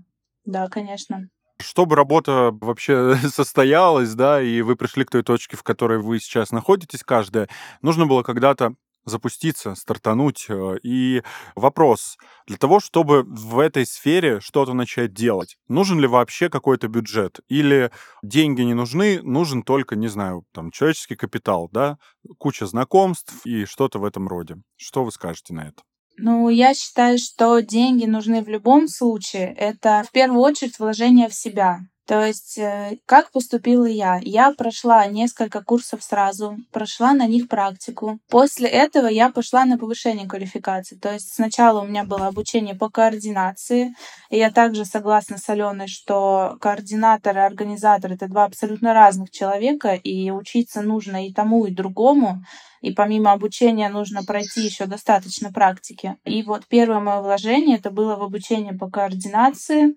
Да, 0.44 0.68
конечно 0.68 1.28
чтобы 1.60 1.96
работа 1.96 2.50
вообще 2.60 3.16
состоялась, 3.32 4.14
да, 4.14 4.42
и 4.42 4.60
вы 4.60 4.76
пришли 4.76 5.04
к 5.04 5.10
той 5.10 5.22
точке, 5.22 5.56
в 5.56 5.62
которой 5.62 5.98
вы 5.98 6.18
сейчас 6.18 6.50
находитесь, 6.50 7.02
каждая, 7.02 7.48
нужно 7.80 8.06
было 8.06 8.22
когда-то 8.22 8.74
запуститься, 9.04 9.74
стартануть. 9.74 10.46
Э, 10.48 10.76
и 10.82 11.22
вопрос, 11.54 12.16
для 12.46 12.56
того, 12.56 12.80
чтобы 12.80 13.24
в 13.24 13.58
этой 13.58 13.86
сфере 13.86 14.40
что-то 14.40 14.72
начать 14.72 15.12
делать, 15.12 15.56
нужен 15.68 16.00
ли 16.00 16.06
вообще 16.06 16.48
какой-то 16.48 16.88
бюджет? 16.88 17.40
Или 17.48 17.90
деньги 18.22 18.62
не 18.62 18.74
нужны, 18.74 19.22
нужен 19.22 19.62
только, 19.62 19.96
не 19.96 20.08
знаю, 20.08 20.44
там, 20.52 20.70
человеческий 20.70 21.16
капитал, 21.16 21.68
да, 21.72 21.98
куча 22.38 22.66
знакомств 22.66 23.34
и 23.44 23.64
что-то 23.64 23.98
в 23.98 24.04
этом 24.04 24.28
роде. 24.28 24.56
Что 24.76 25.04
вы 25.04 25.12
скажете 25.12 25.54
на 25.54 25.68
это? 25.68 25.82
Ну, 26.16 26.48
я 26.48 26.74
считаю, 26.74 27.18
что 27.18 27.58
деньги 27.60 28.04
нужны 28.04 28.42
в 28.42 28.48
любом 28.48 28.86
случае. 28.86 29.52
Это 29.54 30.04
в 30.06 30.12
первую 30.12 30.40
очередь 30.40 30.78
вложение 30.78 31.28
в 31.28 31.34
себя. 31.34 31.80
То 32.06 32.22
есть, 32.22 32.58
э, 32.58 32.98
как 33.06 33.32
поступила 33.32 33.86
я? 33.86 34.20
Я 34.22 34.52
прошла 34.52 35.06
несколько 35.06 35.62
курсов 35.62 36.02
сразу, 36.02 36.58
прошла 36.70 37.14
на 37.14 37.26
них 37.26 37.48
практику. 37.48 38.18
После 38.28 38.68
этого 38.68 39.06
я 39.06 39.30
пошла 39.30 39.64
на 39.64 39.78
повышение 39.78 40.28
квалификации. 40.28 40.96
То 40.96 41.12
есть 41.14 41.32
сначала 41.34 41.80
у 41.80 41.86
меня 41.86 42.04
было 42.04 42.26
обучение 42.26 42.74
по 42.74 42.90
координации. 42.90 43.94
И 44.28 44.36
я 44.36 44.50
также 44.50 44.84
согласна 44.84 45.38
с 45.38 45.48
Аленой, 45.48 45.88
что 45.88 46.58
координатор 46.60 47.36
и 47.38 47.40
организатор— 47.40 48.12
это 48.14 48.28
два 48.28 48.44
абсолютно 48.44 48.92
разных 48.92 49.30
человека, 49.30 49.94
и 49.94 50.30
учиться 50.30 50.82
нужно 50.82 51.26
и 51.26 51.32
тому, 51.32 51.64
и 51.64 51.70
другому. 51.70 52.42
И 52.82 52.92
помимо 52.92 53.32
обучения 53.32 53.88
нужно 53.88 54.24
пройти 54.24 54.60
еще 54.60 54.84
достаточно 54.84 55.50
практики. 55.50 56.16
И 56.26 56.42
вот 56.42 56.66
первое 56.68 57.00
мое 57.00 57.22
вложение 57.22 57.78
это 57.78 57.90
было 57.90 58.16
в 58.16 58.22
обучение 58.22 58.74
по 58.74 58.90
координации. 58.90 59.94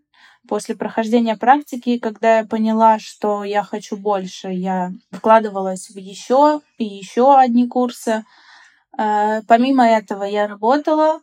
После 0.47 0.75
прохождения 0.75 1.35
практики, 1.35 1.97
когда 1.99 2.39
я 2.39 2.45
поняла, 2.45 2.99
что 2.99 3.43
я 3.43 3.63
хочу 3.63 3.97
больше, 3.97 4.49
я 4.49 4.91
вкладывалась 5.11 5.89
в 5.89 5.97
еще 5.97 6.61
и 6.77 6.85
еще 6.85 7.37
одни 7.37 7.67
курсы. 7.67 8.23
Э, 8.97 9.41
помимо 9.47 9.85
этого 9.85 10.23
я 10.23 10.47
работала, 10.47 11.19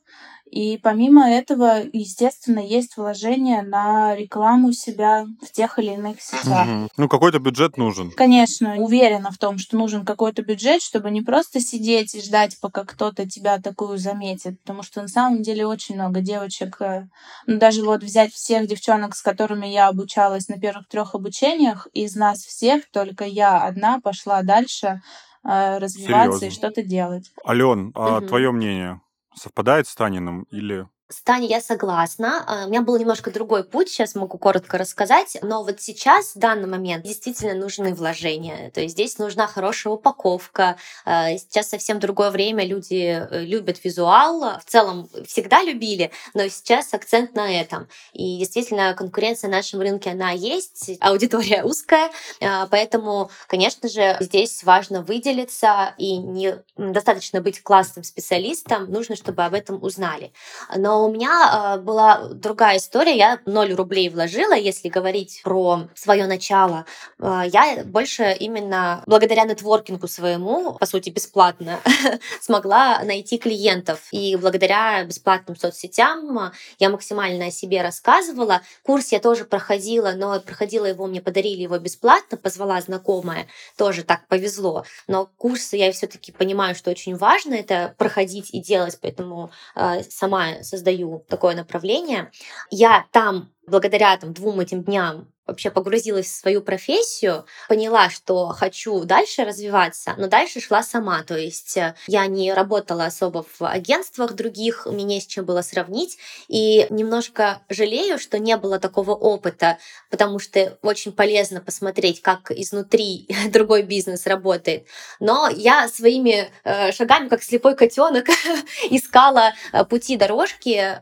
и 0.50 0.78
помимо 0.78 1.28
этого, 1.28 1.82
естественно, 1.92 2.60
есть 2.60 2.96
вложение 2.96 3.62
на 3.62 4.14
рекламу 4.14 4.72
себя 4.72 5.26
в 5.42 5.50
тех 5.50 5.78
или 5.78 5.94
иных 5.94 6.20
сетях. 6.20 6.66
Угу. 6.68 6.88
Ну, 6.96 7.08
какой-то 7.08 7.38
бюджет 7.38 7.76
нужен. 7.76 8.10
Конечно, 8.12 8.76
уверена 8.76 9.30
в 9.30 9.38
том, 9.38 9.58
что 9.58 9.76
нужен 9.76 10.04
какой-то 10.04 10.42
бюджет, 10.42 10.82
чтобы 10.82 11.10
не 11.10 11.22
просто 11.22 11.60
сидеть 11.60 12.14
и 12.14 12.22
ждать, 12.22 12.58
пока 12.60 12.84
кто-то 12.84 13.28
тебя 13.28 13.58
такую 13.58 13.98
заметит. 13.98 14.60
Потому 14.60 14.82
что 14.82 15.02
на 15.02 15.08
самом 15.08 15.42
деле 15.42 15.66
очень 15.66 15.96
много 15.96 16.20
девочек, 16.20 16.76
э, 16.80 17.08
ну, 17.46 17.58
даже 17.58 17.82
вот 17.82 18.02
взять 18.02 18.32
всех 18.32 18.68
девчонок, 18.68 19.16
с 19.16 19.22
которыми 19.22 19.66
я 19.66 19.88
обучалась 19.88 20.48
на 20.48 20.58
первых 20.60 20.86
трех 20.88 21.14
обучениях, 21.14 21.88
из 21.94 22.14
нас 22.14 22.38
всех 22.38 22.88
только 22.90 23.24
я 23.24 23.64
одна 23.64 23.98
пошла 23.98 24.42
дальше 24.42 25.00
э, 25.42 25.78
развиваться 25.78 26.38
Серьезно? 26.38 26.44
и 26.46 26.50
что-то 26.50 26.82
делать. 26.82 27.32
Ален, 27.46 27.92
а 27.94 28.18
угу. 28.18 28.26
твое 28.26 28.52
мнение? 28.52 29.00
Совпадает 29.34 29.86
с 29.86 29.94
Таниным 29.94 30.44
или 30.50 30.88
с 31.10 31.22
Таней 31.22 31.48
я 31.48 31.60
согласна. 31.60 32.44
А, 32.46 32.64
у 32.64 32.68
меня 32.68 32.80
был 32.80 32.96
немножко 32.96 33.30
другой 33.30 33.62
путь, 33.62 33.90
сейчас 33.90 34.14
могу 34.14 34.38
коротко 34.38 34.78
рассказать. 34.78 35.36
Но 35.42 35.62
вот 35.62 35.80
сейчас, 35.80 36.34
в 36.34 36.38
данный 36.38 36.66
момент, 36.66 37.04
действительно 37.04 37.52
нужны 37.54 37.94
вложения. 37.94 38.70
То 38.70 38.80
есть 38.80 38.94
здесь 38.94 39.18
нужна 39.18 39.46
хорошая 39.46 39.92
упаковка. 39.92 40.76
А, 41.04 41.36
сейчас 41.36 41.68
совсем 41.68 42.00
другое 42.00 42.30
время, 42.30 42.64
люди 42.64 43.26
э, 43.30 43.44
любят 43.44 43.84
визуал. 43.84 44.58
В 44.60 44.64
целом 44.66 45.10
всегда 45.26 45.62
любили, 45.62 46.10
но 46.32 46.48
сейчас 46.48 46.94
акцент 46.94 47.34
на 47.34 47.52
этом. 47.52 47.86
И 48.14 48.38
действительно 48.38 48.94
конкуренция 48.94 49.50
на 49.50 49.58
нашем 49.58 49.80
рынке, 49.80 50.10
она 50.10 50.30
есть, 50.30 50.90
аудитория 51.00 51.64
узкая. 51.64 52.10
А, 52.40 52.66
поэтому, 52.68 53.30
конечно 53.46 53.90
же, 53.90 54.16
здесь 54.20 54.64
важно 54.64 55.02
выделиться 55.02 55.94
и 55.98 56.16
не 56.16 56.62
достаточно 56.78 57.42
быть 57.42 57.62
классным 57.62 58.04
специалистом, 58.04 58.90
нужно, 58.90 59.16
чтобы 59.16 59.44
об 59.44 59.52
этом 59.52 59.82
узнали. 59.82 60.32
Но 60.74 60.93
у 60.96 61.10
меня 61.10 61.76
э, 61.76 61.80
была 61.80 62.28
другая 62.28 62.78
история. 62.78 63.16
Я 63.16 63.40
0 63.44 63.74
рублей 63.74 64.08
вложила, 64.08 64.54
если 64.54 64.88
говорить 64.88 65.40
про 65.42 65.88
свое 65.94 66.26
начало. 66.26 66.86
Э, 67.18 67.42
я 67.46 67.82
больше 67.84 68.36
именно 68.38 69.02
благодаря 69.06 69.44
нетворкингу 69.44 70.08
своему, 70.08 70.74
по 70.74 70.86
сути, 70.86 71.10
бесплатно, 71.10 71.80
смогла 72.40 73.02
найти 73.02 73.38
клиентов. 73.38 74.00
И 74.12 74.36
благодаря 74.36 75.04
бесплатным 75.04 75.56
соцсетям 75.56 76.52
я 76.78 76.90
максимально 76.90 77.46
о 77.46 77.50
себе 77.50 77.82
рассказывала. 77.82 78.62
Курс 78.82 79.12
я 79.12 79.20
тоже 79.20 79.44
проходила, 79.44 80.12
но 80.12 80.40
проходила 80.40 80.86
его, 80.86 81.06
мне 81.06 81.20
подарили 81.20 81.62
его 81.62 81.78
бесплатно, 81.78 82.36
позвала 82.36 82.80
знакомая, 82.80 83.46
тоже 83.76 84.04
так 84.04 84.26
повезло. 84.28 84.84
Но 85.08 85.28
курсы 85.36 85.76
я 85.76 85.90
все-таки 85.92 86.32
понимаю, 86.32 86.74
что 86.74 86.90
очень 86.90 87.16
важно 87.16 87.54
это 87.54 87.94
проходить 87.98 88.50
и 88.52 88.60
делать, 88.60 88.98
поэтому 89.00 89.50
э, 89.74 90.02
сама 90.08 90.62
создала 90.62 90.83
создаю 90.84 91.24
такое 91.28 91.56
направление. 91.56 92.30
Я 92.70 93.06
там 93.10 93.50
благодаря 93.66 94.16
там, 94.18 94.34
двум 94.34 94.60
этим 94.60 94.84
дням 94.84 95.28
вообще 95.46 95.70
погрузилась 95.70 96.26
в 96.26 96.36
свою 96.36 96.62
профессию, 96.62 97.44
поняла, 97.68 98.08
что 98.08 98.48
хочу 98.48 99.04
дальше 99.04 99.44
развиваться, 99.44 100.14
но 100.16 100.26
дальше 100.26 100.60
шла 100.60 100.82
сама. 100.82 101.22
То 101.22 101.36
есть 101.36 101.76
э, 101.76 101.94
я 102.06 102.26
не 102.26 102.52
работала 102.52 103.04
особо 103.04 103.44
в 103.58 103.66
агентствах 103.66 104.32
других, 104.32 104.86
мне 104.86 105.20
с 105.20 105.26
чем 105.26 105.44
было 105.44 105.62
сравнить. 105.62 106.18
И 106.48 106.86
немножко 106.90 107.60
жалею, 107.68 108.18
что 108.18 108.38
не 108.38 108.56
было 108.56 108.78
такого 108.78 109.12
опыта, 109.12 109.78
потому 110.10 110.38
что 110.38 110.78
очень 110.82 111.12
полезно 111.12 111.60
посмотреть, 111.60 112.22
как 112.22 112.50
изнутри 112.50 113.28
другой 113.48 113.82
бизнес 113.82 114.26
работает. 114.26 114.86
Но 115.20 115.48
я 115.48 115.88
своими 115.88 116.50
э, 116.64 116.92
шагами, 116.92 117.28
как 117.28 117.42
слепой 117.42 117.76
котенок, 117.76 118.26
искала 118.90 119.52
э, 119.72 119.84
пути 119.84 120.16
дорожки, 120.16 120.98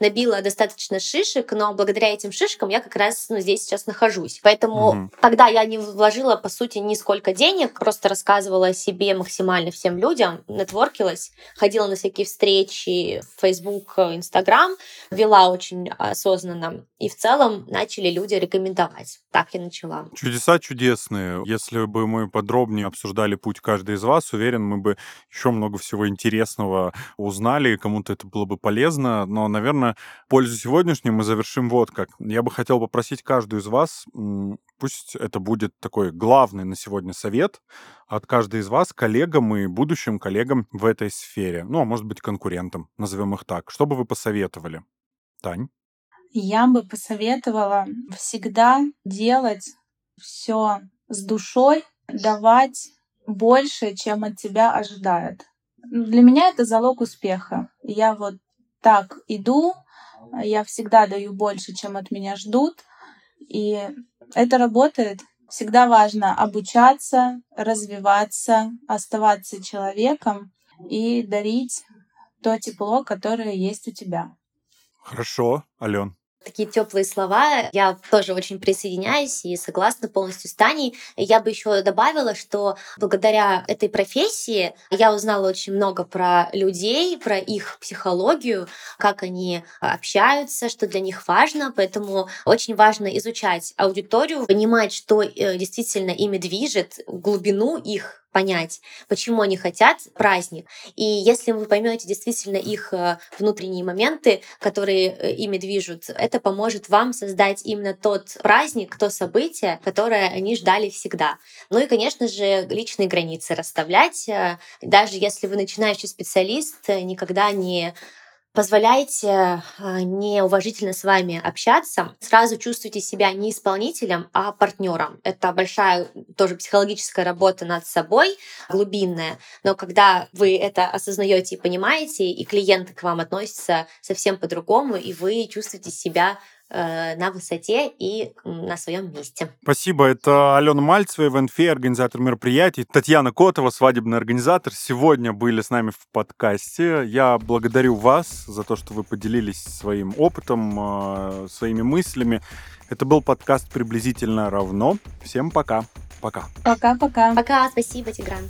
набила 0.00 0.40
достаточно 0.42 1.00
шишек, 1.00 1.52
но 1.52 1.74
благодаря 1.74 2.12
этим 2.12 2.32
шишкам 2.32 2.68
я 2.68 2.80
как 2.80 2.94
раз 2.96 3.26
ну, 3.28 3.40
здесь 3.40 3.63
сейчас 3.64 3.86
нахожусь. 3.86 4.40
Поэтому 4.42 4.88
угу. 4.88 5.10
тогда 5.20 5.46
я 5.46 5.64
не 5.64 5.78
вложила, 5.78 6.36
по 6.36 6.48
сути, 6.48 6.78
нисколько 6.78 7.32
денег, 7.34 7.78
просто 7.78 8.08
рассказывала 8.08 8.68
о 8.68 8.74
себе 8.74 9.14
максимально 9.14 9.70
всем 9.70 9.98
людям, 9.98 10.44
нетворкилась, 10.48 11.32
ходила 11.56 11.86
на 11.86 11.96
всякие 11.96 12.26
встречи 12.26 13.20
в 13.20 13.40
Facebook, 13.40 13.98
Instagram, 13.98 14.76
вела 15.10 15.48
очень 15.48 15.88
осознанно. 15.90 16.86
И 16.98 17.08
в 17.08 17.16
целом 17.16 17.66
начали 17.68 18.08
люди 18.08 18.34
рекомендовать. 18.34 19.20
Так 19.30 19.48
я 19.52 19.60
начала. 19.60 20.08
Чудеса 20.14 20.58
чудесные. 20.58 21.42
Если 21.44 21.84
бы 21.84 22.06
мы 22.06 22.30
подробнее 22.30 22.86
обсуждали 22.86 23.34
путь 23.34 23.60
каждой 23.60 23.96
из 23.96 24.02
вас, 24.02 24.32
уверен, 24.32 24.64
мы 24.64 24.78
бы 24.78 24.96
еще 25.30 25.50
много 25.50 25.78
всего 25.78 26.08
интересного 26.08 26.92
узнали, 27.16 27.76
кому-то 27.76 28.12
это 28.12 28.26
было 28.26 28.44
бы 28.44 28.56
полезно. 28.56 29.26
Но, 29.26 29.48
наверное, 29.48 29.96
пользу 30.28 30.56
сегодняшним 30.56 31.14
мы 31.14 31.24
завершим 31.24 31.68
вот 31.68 31.90
как. 31.90 32.08
Я 32.18 32.42
бы 32.42 32.50
хотел 32.50 32.80
попросить 32.80 33.22
каждую 33.22 33.53
из 33.56 33.66
вас, 33.66 34.04
пусть 34.78 35.16
это 35.16 35.38
будет 35.38 35.72
такой 35.80 36.12
главный 36.12 36.64
на 36.64 36.76
сегодня 36.76 37.12
совет 37.12 37.60
от 38.06 38.26
каждой 38.26 38.60
из 38.60 38.68
вас 38.68 38.92
коллегам 38.92 39.56
и 39.56 39.66
будущим 39.66 40.18
коллегам 40.18 40.66
в 40.72 40.84
этой 40.84 41.10
сфере. 41.10 41.64
Ну, 41.64 41.80
а 41.80 41.84
может 41.84 42.04
быть, 42.04 42.20
конкурентам, 42.20 42.88
назовем 42.96 43.34
их 43.34 43.44
так. 43.44 43.70
Что 43.70 43.86
бы 43.86 43.96
вы 43.96 44.04
посоветовали? 44.04 44.82
Тань? 45.42 45.68
Я 46.30 46.66
бы 46.66 46.82
посоветовала 46.82 47.86
всегда 48.16 48.80
делать 49.04 49.70
все 50.20 50.80
с 51.08 51.24
душой, 51.24 51.84
давать 52.08 52.88
больше, 53.26 53.94
чем 53.94 54.24
от 54.24 54.36
тебя 54.36 54.72
ожидают. 54.72 55.42
Для 55.90 56.22
меня 56.22 56.48
это 56.48 56.64
залог 56.64 57.00
успеха. 57.00 57.68
Я 57.82 58.14
вот 58.14 58.34
так 58.80 59.18
иду, 59.28 59.74
я 60.42 60.64
всегда 60.64 61.06
даю 61.06 61.32
больше, 61.32 61.74
чем 61.74 61.96
от 61.96 62.10
меня 62.10 62.36
ждут. 62.36 62.82
И 63.38 63.78
это 64.34 64.58
работает. 64.58 65.20
Всегда 65.48 65.86
важно 65.86 66.34
обучаться, 66.34 67.40
развиваться, 67.56 68.72
оставаться 68.88 69.62
человеком 69.62 70.52
и 70.88 71.22
дарить 71.22 71.84
то 72.42 72.58
тепло, 72.58 73.04
которое 73.04 73.52
есть 73.52 73.88
у 73.88 73.92
тебя. 73.92 74.36
Хорошо, 75.02 75.64
Ален 75.80 76.16
такие 76.44 76.68
теплые 76.68 77.04
слова. 77.04 77.68
Я 77.72 77.96
тоже 78.10 78.34
очень 78.34 78.60
присоединяюсь 78.60 79.44
и 79.44 79.56
согласна 79.56 80.08
полностью 80.08 80.50
с 80.50 80.54
Таней. 80.54 80.96
Я 81.16 81.40
бы 81.40 81.50
еще 81.50 81.82
добавила, 81.82 82.34
что 82.34 82.76
благодаря 82.98 83.64
этой 83.68 83.88
профессии 83.88 84.74
я 84.90 85.12
узнала 85.12 85.48
очень 85.48 85.74
много 85.74 86.04
про 86.04 86.48
людей, 86.52 87.18
про 87.18 87.38
их 87.38 87.78
психологию, 87.80 88.68
как 88.98 89.22
они 89.22 89.64
общаются, 89.80 90.68
что 90.68 90.86
для 90.86 91.00
них 91.00 91.26
важно. 91.26 91.72
Поэтому 91.74 92.28
очень 92.44 92.74
важно 92.74 93.06
изучать 93.18 93.74
аудиторию, 93.76 94.46
понимать, 94.46 94.92
что 94.92 95.22
э, 95.22 95.56
действительно 95.56 96.10
ими 96.10 96.38
движет, 96.38 97.00
глубину 97.06 97.76
их 97.76 98.23
понять, 98.34 98.80
почему 99.08 99.42
они 99.42 99.56
хотят 99.56 99.98
праздник. 100.14 100.66
И 100.96 101.04
если 101.04 101.52
вы 101.52 101.66
поймете 101.66 102.08
действительно 102.08 102.56
их 102.56 102.92
э, 102.92 103.18
внутренние 103.38 103.84
моменты, 103.84 104.42
которые 104.58 105.16
э, 105.16 105.34
ими 105.36 105.56
движут, 105.56 106.10
это 106.10 106.40
поможет 106.40 106.88
вам 106.88 107.12
создать 107.12 107.62
именно 107.64 107.94
тот 107.94 108.36
праздник, 108.42 108.98
то 108.98 109.08
событие, 109.08 109.80
которое 109.84 110.28
они 110.28 110.56
ждали 110.56 110.90
всегда. 110.90 111.38
Ну 111.70 111.78
и, 111.78 111.86
конечно 111.86 112.26
же, 112.26 112.66
личные 112.68 113.08
границы 113.08 113.54
расставлять. 113.54 114.28
Э, 114.28 114.58
даже 114.82 115.16
если 115.16 115.46
вы 115.46 115.54
начинающий 115.54 116.08
специалист, 116.08 116.88
никогда 116.88 117.52
не 117.52 117.94
позволяйте 118.54 119.62
а, 119.78 120.00
неуважительно 120.00 120.92
с 120.92 121.02
вами 121.02 121.40
общаться, 121.42 122.14
сразу 122.20 122.56
чувствуйте 122.56 123.00
себя 123.00 123.32
не 123.32 123.50
исполнителем, 123.50 124.30
а 124.32 124.52
партнером. 124.52 125.20
Это 125.24 125.52
большая 125.52 126.08
тоже 126.36 126.54
психологическая 126.54 127.24
работа 127.24 127.64
над 127.64 127.84
собой, 127.84 128.38
глубинная. 128.70 129.38
Но 129.64 129.74
когда 129.74 130.28
вы 130.32 130.56
это 130.56 130.86
осознаете 130.86 131.56
и 131.56 131.60
понимаете, 131.60 132.30
и 132.30 132.44
клиенты 132.44 132.94
к 132.94 133.02
вам 133.02 133.20
относятся 133.20 133.88
совсем 134.00 134.38
по-другому, 134.38 134.94
и 134.96 135.12
вы 135.12 135.48
чувствуете 135.48 135.90
себя 135.90 136.38
на 136.74 137.30
высоте 137.30 137.88
и 137.98 138.32
на 138.44 138.76
своем 138.76 139.12
месте. 139.12 139.48
Спасибо. 139.62 140.06
Это 140.06 140.56
Алена 140.56 140.80
Мальцева, 140.80 141.26
ивент 141.26 141.50
организатор 141.58 142.20
мероприятий. 142.20 142.84
Татьяна 142.84 143.32
Котова, 143.32 143.70
свадебный 143.70 144.18
организатор, 144.18 144.72
сегодня 144.74 145.32
были 145.32 145.60
с 145.60 145.70
нами 145.70 145.90
в 145.90 146.06
подкасте. 146.12 147.04
Я 147.06 147.38
благодарю 147.38 147.94
вас 147.94 148.44
за 148.46 148.64
то, 148.64 148.76
что 148.76 148.94
вы 148.94 149.04
поделились 149.04 149.62
своим 149.62 150.14
опытом, 150.18 150.74
э, 150.78 151.48
своими 151.48 151.82
мыслями. 151.82 152.40
Это 152.90 153.04
был 153.04 153.22
подкаст 153.22 153.72
«Приблизительно 153.72 154.50
равно». 154.50 154.98
Всем 155.22 155.50
пока. 155.50 155.84
Пока. 156.20 156.44
Пока-пока. 156.62 157.34
Пока. 157.34 157.70
Спасибо, 157.70 158.12
Тигран. 158.12 158.44